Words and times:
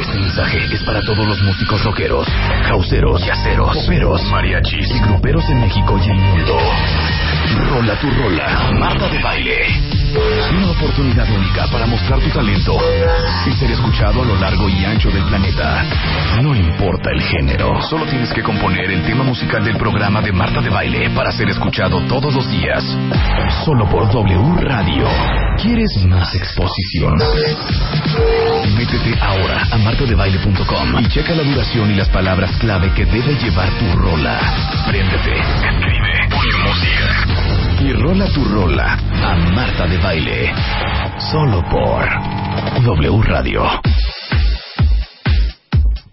Este 0.00 0.18
mensaje 0.18 0.58
es 0.72 0.82
para 0.82 1.00
todos 1.02 1.26
los 1.26 1.42
músicos 1.42 1.82
rockeros, 1.84 2.26
causeros, 2.66 3.24
yaceros, 3.24 3.76
poperos, 3.76 4.22
mariachis 4.30 4.90
y 4.90 5.00
gruperos 5.00 5.48
en 5.48 5.60
México 5.60 5.98
y 5.98 6.10
el 6.10 6.16
mundo. 6.16 6.58
Rola 7.70 7.98
tu 7.98 8.10
rola, 8.10 8.70
Marta 8.78 9.08
de 9.08 9.18
Baile. 9.22 10.09
Una 10.10 10.70
oportunidad 10.72 11.28
única 11.30 11.66
para 11.68 11.86
mostrar 11.86 12.18
tu 12.18 12.28
talento 12.30 12.76
y 13.46 13.52
ser 13.52 13.70
escuchado 13.70 14.22
a 14.22 14.24
lo 14.24 14.34
largo 14.36 14.68
y 14.68 14.84
ancho 14.84 15.08
del 15.08 15.22
planeta. 15.24 15.84
No 16.42 16.54
importa 16.56 17.10
el 17.12 17.22
género, 17.22 17.80
solo 17.82 18.06
tienes 18.06 18.32
que 18.32 18.42
componer 18.42 18.90
el 18.90 19.04
tema 19.04 19.22
musical 19.22 19.64
del 19.64 19.76
programa 19.76 20.20
de 20.20 20.32
Marta 20.32 20.60
de 20.60 20.68
Baile 20.68 21.10
para 21.10 21.30
ser 21.30 21.48
escuchado 21.48 22.00
todos 22.08 22.34
los 22.34 22.50
días. 22.50 22.84
Solo 23.64 23.88
por 23.88 24.10
W 24.10 24.56
Radio. 24.62 25.06
¿Quieres 25.62 26.04
más 26.06 26.34
exposición? 26.34 27.14
Métete 28.76 29.16
ahora 29.20 29.62
a 29.70 29.78
martadebaile.com 29.78 31.00
y 31.00 31.08
checa 31.08 31.34
la 31.34 31.44
duración 31.44 31.90
y 31.90 31.94
las 31.94 32.08
palabras 32.08 32.50
clave 32.58 32.92
que 32.94 33.04
debe 33.06 33.34
llevar 33.34 33.68
tu 33.78 33.96
rola. 33.96 34.40
Préndete, 34.88 35.38
escribe, 35.38 36.28
pon 36.30 36.62
música 36.64 37.39
y 37.80 37.92
rola 37.94 38.26
tu 38.32 38.44
rola 38.44 38.92
a 38.94 39.34
Marta 39.54 39.86
de 39.86 39.96
Baile. 39.98 40.52
Solo 41.32 41.64
por 41.70 42.04
W 42.84 43.22
Radio. 43.22 43.62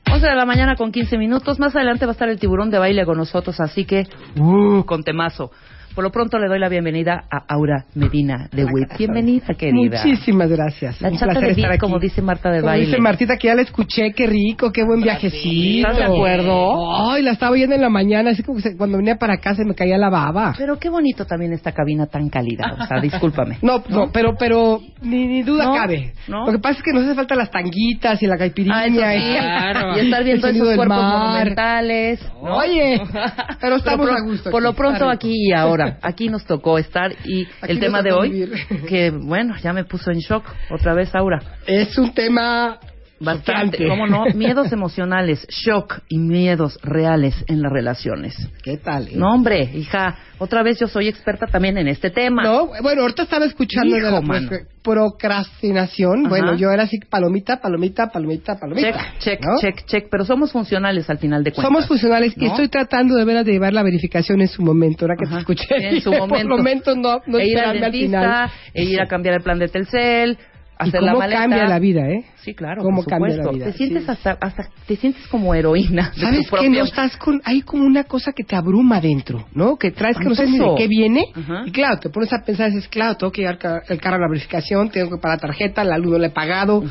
11 0.10 0.26
de 0.26 0.36
la 0.36 0.46
mañana 0.46 0.76
con 0.76 0.92
15 0.92 1.18
minutos. 1.18 1.60
Más 1.60 1.76
adelante 1.76 2.06
va 2.06 2.12
a 2.12 2.14
estar 2.14 2.30
el 2.30 2.40
tiburón 2.40 2.70
de 2.70 2.80
baile 2.80 3.06
con 3.06 3.18
nosotros, 3.18 3.60
así 3.60 3.86
que, 3.86 4.08
uh, 4.38 4.84
con 4.86 5.04
temazo. 5.04 5.52
Por 5.98 6.04
lo 6.04 6.12
pronto 6.12 6.38
le 6.38 6.48
doy 6.48 6.60
la 6.60 6.70
bienvenida 6.70 7.24
a 7.32 7.38
Aura 7.56 7.86
Medina 7.96 8.48
de 8.52 8.66
WIP. 8.66 9.00
Bienvenida, 9.00 9.48
querida. 9.56 10.04
Muchísimas 10.06 10.48
gracias. 10.48 11.02
La 11.02 11.10
Un 11.10 11.16
chata 11.16 11.32
placer 11.32 11.48
de 11.48 11.52
estar 11.54 11.72
aquí. 11.72 11.80
como 11.80 11.98
dice 11.98 12.22
Marta 12.22 12.52
de 12.52 12.60
Como 12.60 12.70
baile. 12.70 12.86
dice 12.86 13.00
Martita, 13.02 13.36
que 13.38 13.48
ya 13.48 13.56
la 13.56 13.64
escuché, 13.64 14.14
qué 14.14 14.28
rico, 14.28 14.72
qué 14.72 14.84
buen 14.84 15.02
viajecito. 15.02 15.88
¿Estás 15.90 15.98
de 15.98 16.04
acuerdo? 16.04 17.10
Ay, 17.12 17.24
la 17.24 17.32
estaba 17.32 17.52
oyendo 17.54 17.74
en 17.74 17.82
la 17.82 17.90
mañana, 17.90 18.30
así 18.30 18.44
como 18.44 18.58
que 18.58 18.70
se- 18.70 18.78
cuando 18.78 18.98
venía 19.00 19.16
para 19.16 19.34
acá 19.34 19.56
se 19.56 19.66
me 19.66 19.74
caía 19.74 19.98
la 19.98 20.12
baba. 20.12 20.54
Pero 20.56 20.78
qué 20.78 20.88
bonito 20.90 21.26
también 21.26 21.52
esta 21.54 21.72
cabina 21.72 22.06
tan 22.06 22.30
cálida. 22.30 22.76
O 22.80 22.86
sea, 22.86 23.00
discúlpame. 23.02 23.58
No, 23.64 23.82
no, 23.90 24.12
pero, 24.14 24.36
pero 24.38 24.80
ni, 25.02 25.26
ni 25.26 25.42
duda 25.42 25.66
¿No? 25.66 25.74
cabe. 25.74 26.14
¿No? 26.28 26.46
Lo 26.46 26.52
que 26.52 26.60
pasa 26.60 26.78
es 26.78 26.84
que 26.84 26.92
nos 26.94 27.06
hace 27.06 27.16
falta 27.16 27.34
las 27.34 27.50
tanguitas 27.50 28.22
y 28.22 28.28
la 28.28 28.38
caipirinha. 28.38 28.78
Ah, 28.78 28.86
eso 28.86 29.02
sí. 29.02 29.96
y, 29.96 30.00
Y 30.00 30.06
estar 30.06 30.24
viendo 30.24 30.48
esos 30.48 30.76
cuerpos 30.76 30.88
mar. 30.90 31.20
monumentales. 31.24 32.22
¿no? 32.44 32.56
Oye, 32.58 33.02
pero 33.60 33.78
estamos 33.78 34.08
por, 34.08 34.16
a 34.16 34.22
gusto 34.22 34.52
Por 34.52 34.62
aquí, 34.62 34.68
lo 34.68 34.74
pronto 34.74 35.10
aquí 35.10 35.34
y 35.34 35.54
ahora. 35.54 35.87
Aquí 36.02 36.30
nos 36.30 36.46
tocó 36.46 36.78
estar 36.78 37.14
y 37.26 37.48
Aquí 37.62 37.74
el 37.74 37.80
tema 37.80 38.02
de 38.02 38.12
hoy, 38.12 38.30
vivir. 38.30 38.54
que 38.88 39.12
bueno, 39.12 39.56
ya 39.62 39.74
me 39.74 39.84
puso 39.84 40.12
en 40.12 40.20
shock 40.20 40.46
otra 40.70 40.94
vez 40.94 41.14
Aura. 41.16 41.42
Es 41.66 41.98
un 41.98 42.14
tema 42.14 42.80
Bastante. 43.20 43.88
¿cómo 43.88 44.06
no? 44.08 44.26
Miedos 44.36 44.72
emocionales, 44.72 45.46
shock 45.50 46.00
y 46.10 46.18
miedos 46.20 46.80
reales 46.84 47.36
en 47.48 47.62
las 47.62 47.72
relaciones. 47.72 48.36
¿Qué 48.64 48.78
tal? 48.78 49.08
eh? 49.08 49.12
No, 49.16 49.34
hombre, 49.34 49.64
hija, 49.74 50.16
otra 50.38 50.62
vez 50.64 50.80
yo 50.80 50.88
soy 50.88 51.08
experta 51.08 51.48
también 51.48 51.78
en 51.78 51.88
este 51.88 52.10
tema. 52.12 52.44
No, 52.44 52.68
bueno, 52.82 53.02
ahorita 53.02 53.24
estaba 53.24 53.46
escuchando 53.46 53.96
de 53.96 54.02
Hijo, 54.02 54.12
la 54.12 54.22
mano. 54.22 54.50
procra- 54.50 54.68
procrastinación. 54.84 56.22
Ajá. 56.22 56.30
Bueno, 56.30 56.56
yo 56.56 56.72
era 56.72 56.84
así, 56.84 57.00
palomita, 57.00 57.60
palomita, 57.60 58.08
palomita, 58.12 58.54
Check, 58.54 58.60
palomita. 58.60 59.14
check, 59.20 59.40
¿no? 59.42 59.60
check, 59.60 59.86
check, 59.86 60.08
pero 60.10 60.26
somos 60.26 60.52
funcionales 60.52 61.10
al 61.10 61.18
final 61.18 61.44
de 61.44 61.52
cuentas. 61.52 61.66
Somos 61.66 61.88
funcionales 61.88 62.34
y 62.38 62.42
¿no? 62.42 62.48
estoy 62.52 62.70
tratando 62.70 63.16
de 63.16 63.26
veras 63.26 63.46
de 63.46 63.52
llevar 63.54 63.74
la 63.74 63.84
verificación 63.84 64.42
en 64.42 64.48
su 64.48 64.62
momento, 64.62 65.06
ahora 65.06 65.16
que 65.18 65.26
Ajá, 65.26 65.36
te 65.36 65.40
escuché. 65.42 65.76
en 65.90 66.02
su 66.02 66.12
Por 66.18 66.20
momento. 66.20 66.48
lo 66.50 66.58
momento 66.58 66.96
no, 66.96 67.22
no 67.26 67.38
e 67.40 67.48
ir 67.48 67.58
al 67.60 67.76
esperarme 67.78 67.86
al 67.86 67.92
dentista, 67.92 68.20
final. 68.22 68.52
e 68.74 68.84
ir 68.84 69.02
a 69.02 69.08
cambiar 69.08 69.36
el 69.36 69.42
plan 69.44 69.60
de 69.60 69.68
Telcel, 69.68 70.38
¿Y 70.80 70.88
hacer 70.90 71.02
la 71.04 71.12
cómo 71.12 71.20
maleta. 71.20 71.42
cambia 71.42 71.66
la 71.68 71.80
vida, 71.80 72.08
eh? 72.10 72.26
Sí, 72.36 72.54
claro, 72.54 72.82
¿Cómo 72.84 73.04
por 73.04 73.08
cambia 73.12 73.36
la 73.38 73.52
vida? 73.52 73.66
Te 73.66 73.74
sientes 73.74 74.04
Sí. 74.06 74.12
hasta, 74.12 74.38
hasta, 74.40 74.70
te 74.86 74.96
sientes 74.96 75.26
como 75.28 75.54
heroína 75.56 76.12
¿Sabes 76.16 76.48
propio... 76.48 76.70
No 76.70 76.84
estás 76.84 77.18
con, 77.18 77.42
hay 77.46 77.62
como 77.62 77.84
una 77.86 78.04
cosa 78.04 78.32
que 78.34 78.44
te 78.44 78.56
abruma 78.56 79.02
dentro, 79.02 79.46
¿no? 79.54 79.78
Que 79.78 79.92
traes 79.92 80.18
que 80.18 80.26
no 80.26 80.36
sabes 80.36 80.52
ni 80.52 80.60
de 80.60 80.76
qué 80.78 80.88
viene. 80.88 81.24
Y 81.66 81.72
claro, 81.72 82.00
te 82.00 82.10
pones 82.10 82.32
a 82.34 82.44
pensar, 82.46 82.70
dices, 82.72 82.88
claro, 82.88 83.16
tengo 83.18 83.32
que 83.32 83.42
llevar 83.42 83.58
el 83.90 84.00
carro 84.02 84.16
a 84.18 84.20
la 84.20 84.28
verificación, 84.30 84.90
tengo 84.90 85.10
que 85.10 85.18
pagar 85.22 85.38
la 85.38 85.42
tarjeta, 85.48 85.82
el 85.82 85.92
alumno 85.92 86.20
le 86.20 86.28
he 86.28 86.32
pagado. 86.32 86.84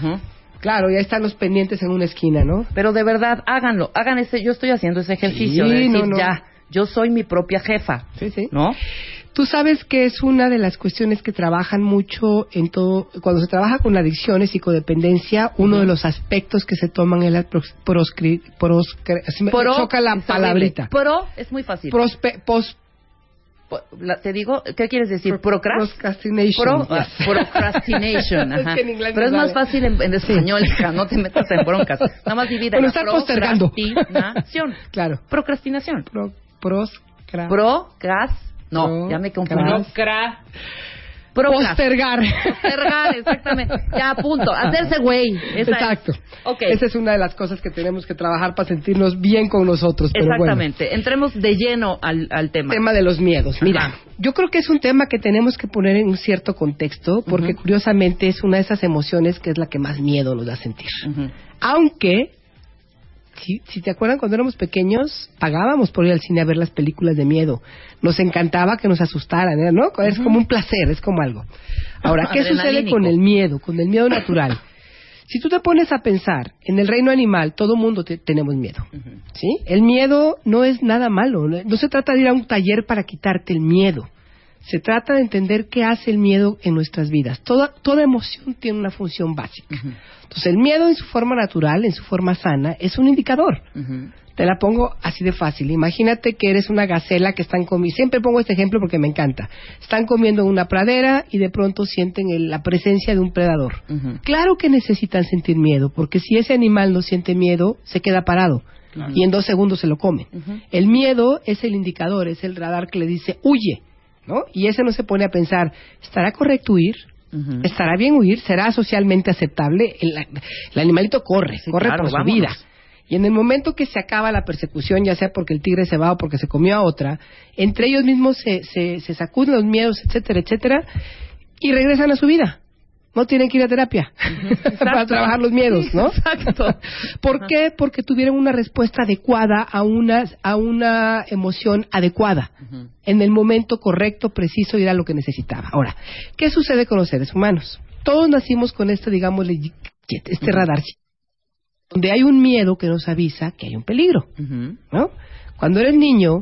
Claro, 0.61 0.89
ya 0.91 0.99
están 0.99 1.23
los 1.23 1.35
pendientes 1.35 1.83
en 1.83 1.91
una 1.91 2.07
esquina, 2.07 2.43
¿no? 2.43 2.65
Pero 2.75 2.93
de 2.93 3.05
verdad, 3.05 3.43
háganlo, 3.47 3.91
hagan 3.95 4.19
ese, 4.19 4.43
yo 4.43 4.53
estoy 4.53 4.71
haciendo 4.71 5.01
ese 5.01 5.13
ejercicio 5.13 5.65
Sí, 5.65 5.71
de 5.71 5.77
decir, 5.77 5.91
no, 5.93 6.07
no. 6.07 6.17
ya, 6.19 6.43
yo 6.71 6.87
soy 6.87 7.11
mi 7.11 7.23
propia 7.25 7.61
jefa, 7.61 8.07
Sí, 8.19 8.31
sí. 8.31 8.49
¿no? 8.51 8.75
Tú 9.37 9.45
sabes 9.45 9.85
que 9.85 10.07
es 10.07 10.23
una 10.23 10.49
de 10.49 10.57
las 10.57 10.79
cuestiones 10.79 11.21
que 11.23 11.31
trabajan 11.31 11.83
mucho 11.83 12.49
en 12.53 12.71
todo, 12.71 13.11
cuando 13.21 13.43
se 13.43 13.47
trabaja 13.49 13.79
con 13.81 13.95
adicciones 13.95 14.55
y 14.55 14.61
codependencia, 14.61 15.53
uno 15.59 15.77
de 15.77 15.85
los 15.85 16.07
aspectos 16.07 16.65
que 16.65 16.75
se 16.75 16.89
toman 16.89 17.23
es 17.23 17.33
la 17.33 17.43
pros, 17.43 17.75
proscri- 17.85 18.41
proscri- 18.59 19.23
se 19.27 19.45
me 19.45 19.51
Pro, 19.51 19.77
choca 19.77 20.01
la 20.01 20.17
palabrita. 20.27 20.89
Pro 20.89 21.27
es 21.37 21.53
muy 21.53 21.63
fácil. 21.65 21.93
Prospe- 21.93 22.41
pos- 22.47 22.79
Po- 23.69 23.81
la- 24.01 24.21
te 24.23 24.33
digo, 24.33 24.63
¿qué 24.77 24.89
quieres 24.89 25.11
decir? 25.11 25.39
Procrast. 25.39 25.93
procrastination. 25.95 26.87
Pro, 26.87 26.87
ah, 26.89 27.07
procrastination, 27.27 28.53
Es 28.55 28.61
ajá. 28.67 28.75
que 28.77 28.81
en 28.83 28.89
inglés 28.91 29.13
Pero 29.15 29.27
es 29.27 29.33
más 29.33 29.53
fácil 29.53 29.85
en, 29.85 30.01
en 30.01 30.15
español, 30.15 30.65
hija, 30.65 30.93
no 30.93 31.07
te 31.07 31.19
metas 31.19 31.45
en 31.51 31.63
broncas. 31.67 32.01
Nada 32.25 32.37
más 32.37 32.49
divide. 32.49 32.79
Bueno, 32.79 32.93
postergando. 33.11 33.71
Procrastinación. 33.71 34.75
Claro. 34.93 35.19
Procrastinación. 35.29 36.05
Pro, 36.05 36.33
proscra- 36.63 37.49
Procras. 37.49 38.31
No, 38.71 39.11
ya 39.11 39.19
me 39.19 39.33
confundí. 39.33 39.65
Procra. 39.65 40.41
Procras. 41.33 41.69
Postergar. 41.69 42.21
Postergar, 42.45 43.15
exactamente. 43.17 43.75
Ya, 43.95 44.15
punto. 44.15 44.51
Hacerse 44.53 44.99
güey. 45.01 45.27
Esa 45.55 45.73
Exacto. 45.73 46.13
Es. 46.13 46.21
Ok. 46.45 46.63
Esa 46.63 46.87
es 46.87 46.95
una 46.95 47.13
de 47.13 47.19
las 47.19 47.35
cosas 47.35 47.61
que 47.61 47.69
tenemos 47.69 48.07
que 48.07 48.15
trabajar 48.15 48.55
para 48.55 48.69
sentirnos 48.69 49.21
bien 49.21 49.49
con 49.51 49.67
nosotros. 49.67 50.11
Pero 50.15 50.25
bueno. 50.25 50.45
Exactamente. 50.45 50.95
Entremos 50.95 51.35
de 51.35 51.55
lleno 51.57 51.99
al, 52.01 52.27
al 52.31 52.51
tema. 52.53 52.73
tema 52.73 52.95
de 52.95 53.03
los 53.03 53.21
miedos. 53.21 53.61
Mira, 53.61 53.85
Ajá. 53.87 53.99
yo 54.17 54.33
creo 54.33 54.49
que 54.49 54.59
es 54.61 54.71
un 54.71 54.81
tema 54.81 55.09
que 55.09 55.19
tenemos 55.19 55.59
que 55.59 55.69
poner 55.69 55.97
en 55.97 56.09
un 56.09 56.17
cierto 56.17 56.55
contexto, 56.55 57.23
porque 57.29 57.55
curiosamente 57.55 58.29
es 58.29 58.43
una 58.43 58.57
de 58.57 58.63
esas 58.63 58.83
emociones 58.83 59.39
que 59.39 59.51
es 59.51 59.59
la 59.59 59.67
que 59.67 59.79
más 59.79 60.01
miedo 60.01 60.35
nos 60.35 60.47
da 60.47 60.57
sentir. 60.57 60.89
Aunque, 61.61 62.31
si, 63.45 63.61
si 63.69 63.81
te 63.81 63.91
acuerdan, 63.91 64.19
cuando 64.19 64.35
éramos 64.35 64.57
pequeños, 64.57 65.31
pagábamos 65.39 65.91
por 65.91 66.05
ir 66.07 66.13
al 66.13 66.21
cine 66.21 66.41
a 66.41 66.45
ver 66.45 66.57
las 66.57 66.71
películas 66.71 67.17
de 67.17 67.25
miedo. 67.25 67.63
Nos 68.03 68.19
encantaba 68.21 68.77
que 68.77 68.89
nos 68.89 69.01
asustaran, 69.01 69.59
¿eh? 69.61 69.73
¿no? 69.73 69.91
Es 70.05 70.19
como 70.19 70.39
un 70.39 70.47
placer, 70.47 70.91
es 70.91 71.01
como 71.01 71.23
algo. 71.23 71.45
Ahora, 72.03 72.29
¿qué 72.33 72.41
sucede 72.45 72.89
con 72.91 73.05
el 73.05 73.19
miedo, 73.19 73.59
con 73.59 73.79
el 73.81 73.89
miedo 73.89 74.09
natural? 74.09 74.59
Si 75.29 75.41
tú 75.41 75.49
te 75.49 75.59
pones 75.59 75.91
a 75.91 75.99
pensar, 76.05 76.53
en 76.63 76.79
el 76.79 76.87
reino 76.87 77.11
animal 77.11 77.55
todo 77.57 77.75
mundo 77.75 78.05
te- 78.05 78.17
tenemos 78.17 78.55
miedo. 78.55 78.87
¿Sí? 79.33 79.49
El 79.67 79.83
miedo 79.83 80.37
no 80.45 80.63
es 80.63 80.85
nada 80.85 81.09
malo. 81.09 81.49
No 81.49 81.65
no 81.65 81.77
se 81.77 81.89
trata 81.89 82.13
de 82.13 82.21
ir 82.21 82.29
a 82.29 82.33
un 82.33 82.47
taller 82.47 82.87
para 82.87 83.03
quitarte 83.03 83.53
el 83.53 83.59
miedo. 83.59 84.09
Se 84.69 84.79
trata 84.81 85.15
de 85.15 85.21
entender 85.21 85.69
qué 85.69 85.85
hace 85.85 86.11
el 86.11 86.19
miedo 86.19 86.59
en 86.63 86.75
nuestras 86.75 87.11
vidas. 87.11 87.41
Toda, 87.43 87.73
toda 87.83 88.03
emoción 88.03 88.55
tiene 88.59 88.79
una 88.79 88.91
función 88.91 89.35
básica. 89.35 89.69
Entonces, 90.23 90.47
el 90.47 90.57
miedo 90.59 90.89
en 90.89 90.95
su 90.97 91.05
forma 91.05 91.37
natural, 91.37 91.85
en 91.85 91.93
su 91.93 92.03
forma 92.05 92.35
sana, 92.35 92.77
es 92.81 92.99
un 92.99 93.07
indicador. 93.09 93.63
Te 94.35 94.45
la 94.45 94.59
pongo 94.59 94.95
así 95.03 95.25
de 95.25 95.33
fácil. 95.33 95.71
Imagínate 95.71 96.35
que 96.35 96.51
eres 96.51 96.69
una 96.69 96.85
gacela 96.85 97.33
que 97.33 97.41
están 97.41 97.65
comiendo. 97.65 97.95
Siempre 97.97 98.21
pongo 98.21 98.39
este 98.41 98.53
ejemplo 98.53 98.81
porque 98.81 98.99
me 98.99 99.09
encanta. 99.09 99.49
Están 99.81 100.05
comiendo 100.05 100.43
en 100.43 100.49
una 100.49 100.67
pradera 100.67 101.25
y 101.31 101.39
de 101.39 101.49
pronto 101.49 101.87
sienten 101.87 102.29
el- 102.31 102.51
la 102.51 102.63
presencia 102.63 103.15
de 103.15 103.21
un 103.21 103.33
predador. 103.33 103.83
Claro 104.25 104.57
que 104.57 104.69
necesitan 104.69 105.25
sentir 105.25 105.57
miedo, 105.57 105.91
porque 105.91 106.21
si 106.21 106.37
ese 106.37 106.53
animal 106.53 106.93
no 106.93 107.01
siente 107.01 107.35
miedo, 107.35 107.79
se 107.85 108.01
queda 108.01 108.25
parado. 108.27 108.63
Y 109.15 109.25
en 109.25 109.31
dos 109.31 109.47
segundos 109.47 109.81
se 109.81 109.87
lo 109.87 109.97
come. 109.97 110.27
El 110.71 110.87
miedo 110.87 111.41
es 111.47 111.65
el 111.65 111.75
indicador, 111.75 112.29
es 112.29 112.45
el 112.45 112.57
radar 112.57 112.89
que 112.89 112.99
le 112.99 113.07
dice 113.07 113.39
huye. 113.43 113.83
¿No? 114.27 114.45
Y 114.53 114.67
ese 114.69 114.83
no 114.83 114.93
se 114.93 115.05
pone 115.05 115.25
a 115.25 115.29
pensar, 115.31 115.73
¿estará 116.03 116.33
correcto 116.33 116.75
huir? 116.75 116.97
¿Estará 117.65 117.97
bien 117.99 118.15
huir? 118.15 118.41
¿Será 118.41 118.73
socialmente 118.73 119.31
aceptable? 119.31 119.97
El, 120.01 120.17
el 120.75 120.81
animalito 120.81 121.23
corre, 121.23 121.59
Sí, 121.59 121.71
corre 121.71 121.87
claro, 121.89 122.05
por 122.05 122.11
su 122.11 122.17
vámonos. 122.17 122.35
vida. 122.35 122.49
Y 123.09 123.15
en 123.17 123.25
el 123.25 123.31
momento 123.31 123.75
que 123.75 123.85
se 123.87 123.99
acaba 124.01 124.33
la 124.33 124.43
persecución, 124.45 125.05
ya 125.05 125.15
sea 125.17 125.29
porque 125.35 125.53
el 125.55 125.61
tigre 125.61 125.85
se 125.87 125.97
va 125.97 126.13
o 126.13 126.17
porque 126.17 126.39
se 126.39 126.49
comió 126.49 126.77
a 126.77 126.83
otra, 126.83 127.21
entre 127.57 127.89
ellos 127.89 128.05
mismos 128.05 128.39
se, 128.39 128.65
se, 128.65 129.01
se 129.01 129.15
sacuden 129.15 129.55
los 129.55 129.65
miedos, 129.65 130.03
etcétera, 130.05 130.41
etcétera, 130.41 130.85
y 131.61 131.73
regresan 131.73 132.11
a 132.11 132.17
su 132.17 132.27
vida. 132.27 132.61
No 133.17 133.27
tienen 133.27 133.49
que 133.49 133.57
ir 133.57 133.65
a 133.65 133.69
terapia 133.69 134.13
para 134.79 135.07
trabajar 135.07 135.41
los 135.41 135.51
miedos, 135.51 135.93
¿no? 135.95 136.09
Exacto. 136.09 136.67
¿Por 137.23 137.47
qué? 137.47 137.73
Porque 137.77 138.03
tuvieron 138.03 138.37
una 138.37 138.53
respuesta 138.53 139.05
adecuada 139.05 139.63
a 139.63 139.83
una, 139.83 140.25
a 140.43 140.57
una 140.57 141.25
emoción 141.27 141.87
adecuada, 141.91 142.51
en 143.05 143.23
el 143.23 143.31
momento 143.31 143.79
correcto, 143.79 144.29
preciso 144.29 144.79
y 144.79 144.83
era 144.83 144.93
lo 144.93 145.05
que 145.05 145.15
necesitaba. 145.15 145.71
Ahora, 145.73 145.97
¿qué 146.37 146.51
sucede 146.51 146.85
con 146.85 146.99
los 146.99 147.09
seres 147.09 147.35
humanos? 147.35 147.81
Todos 148.05 148.29
nacimos 148.29 148.73
con 148.73 148.91
este, 148.91 149.11
digamos, 149.11 149.49
este 149.49 150.53
radar, 150.53 150.83
donde 151.89 152.13
hay 152.13 152.23
un 152.23 152.43
miedo 152.43 152.77
que 152.77 152.89
nos 152.89 153.09
avisa 153.09 153.53
que 153.53 153.67
hay 153.67 153.77
un 153.77 153.83
peligro, 153.83 154.27
¿no? 154.93 155.11
Cuando 155.57 155.81
eres 155.81 155.95
niño, 155.95 156.41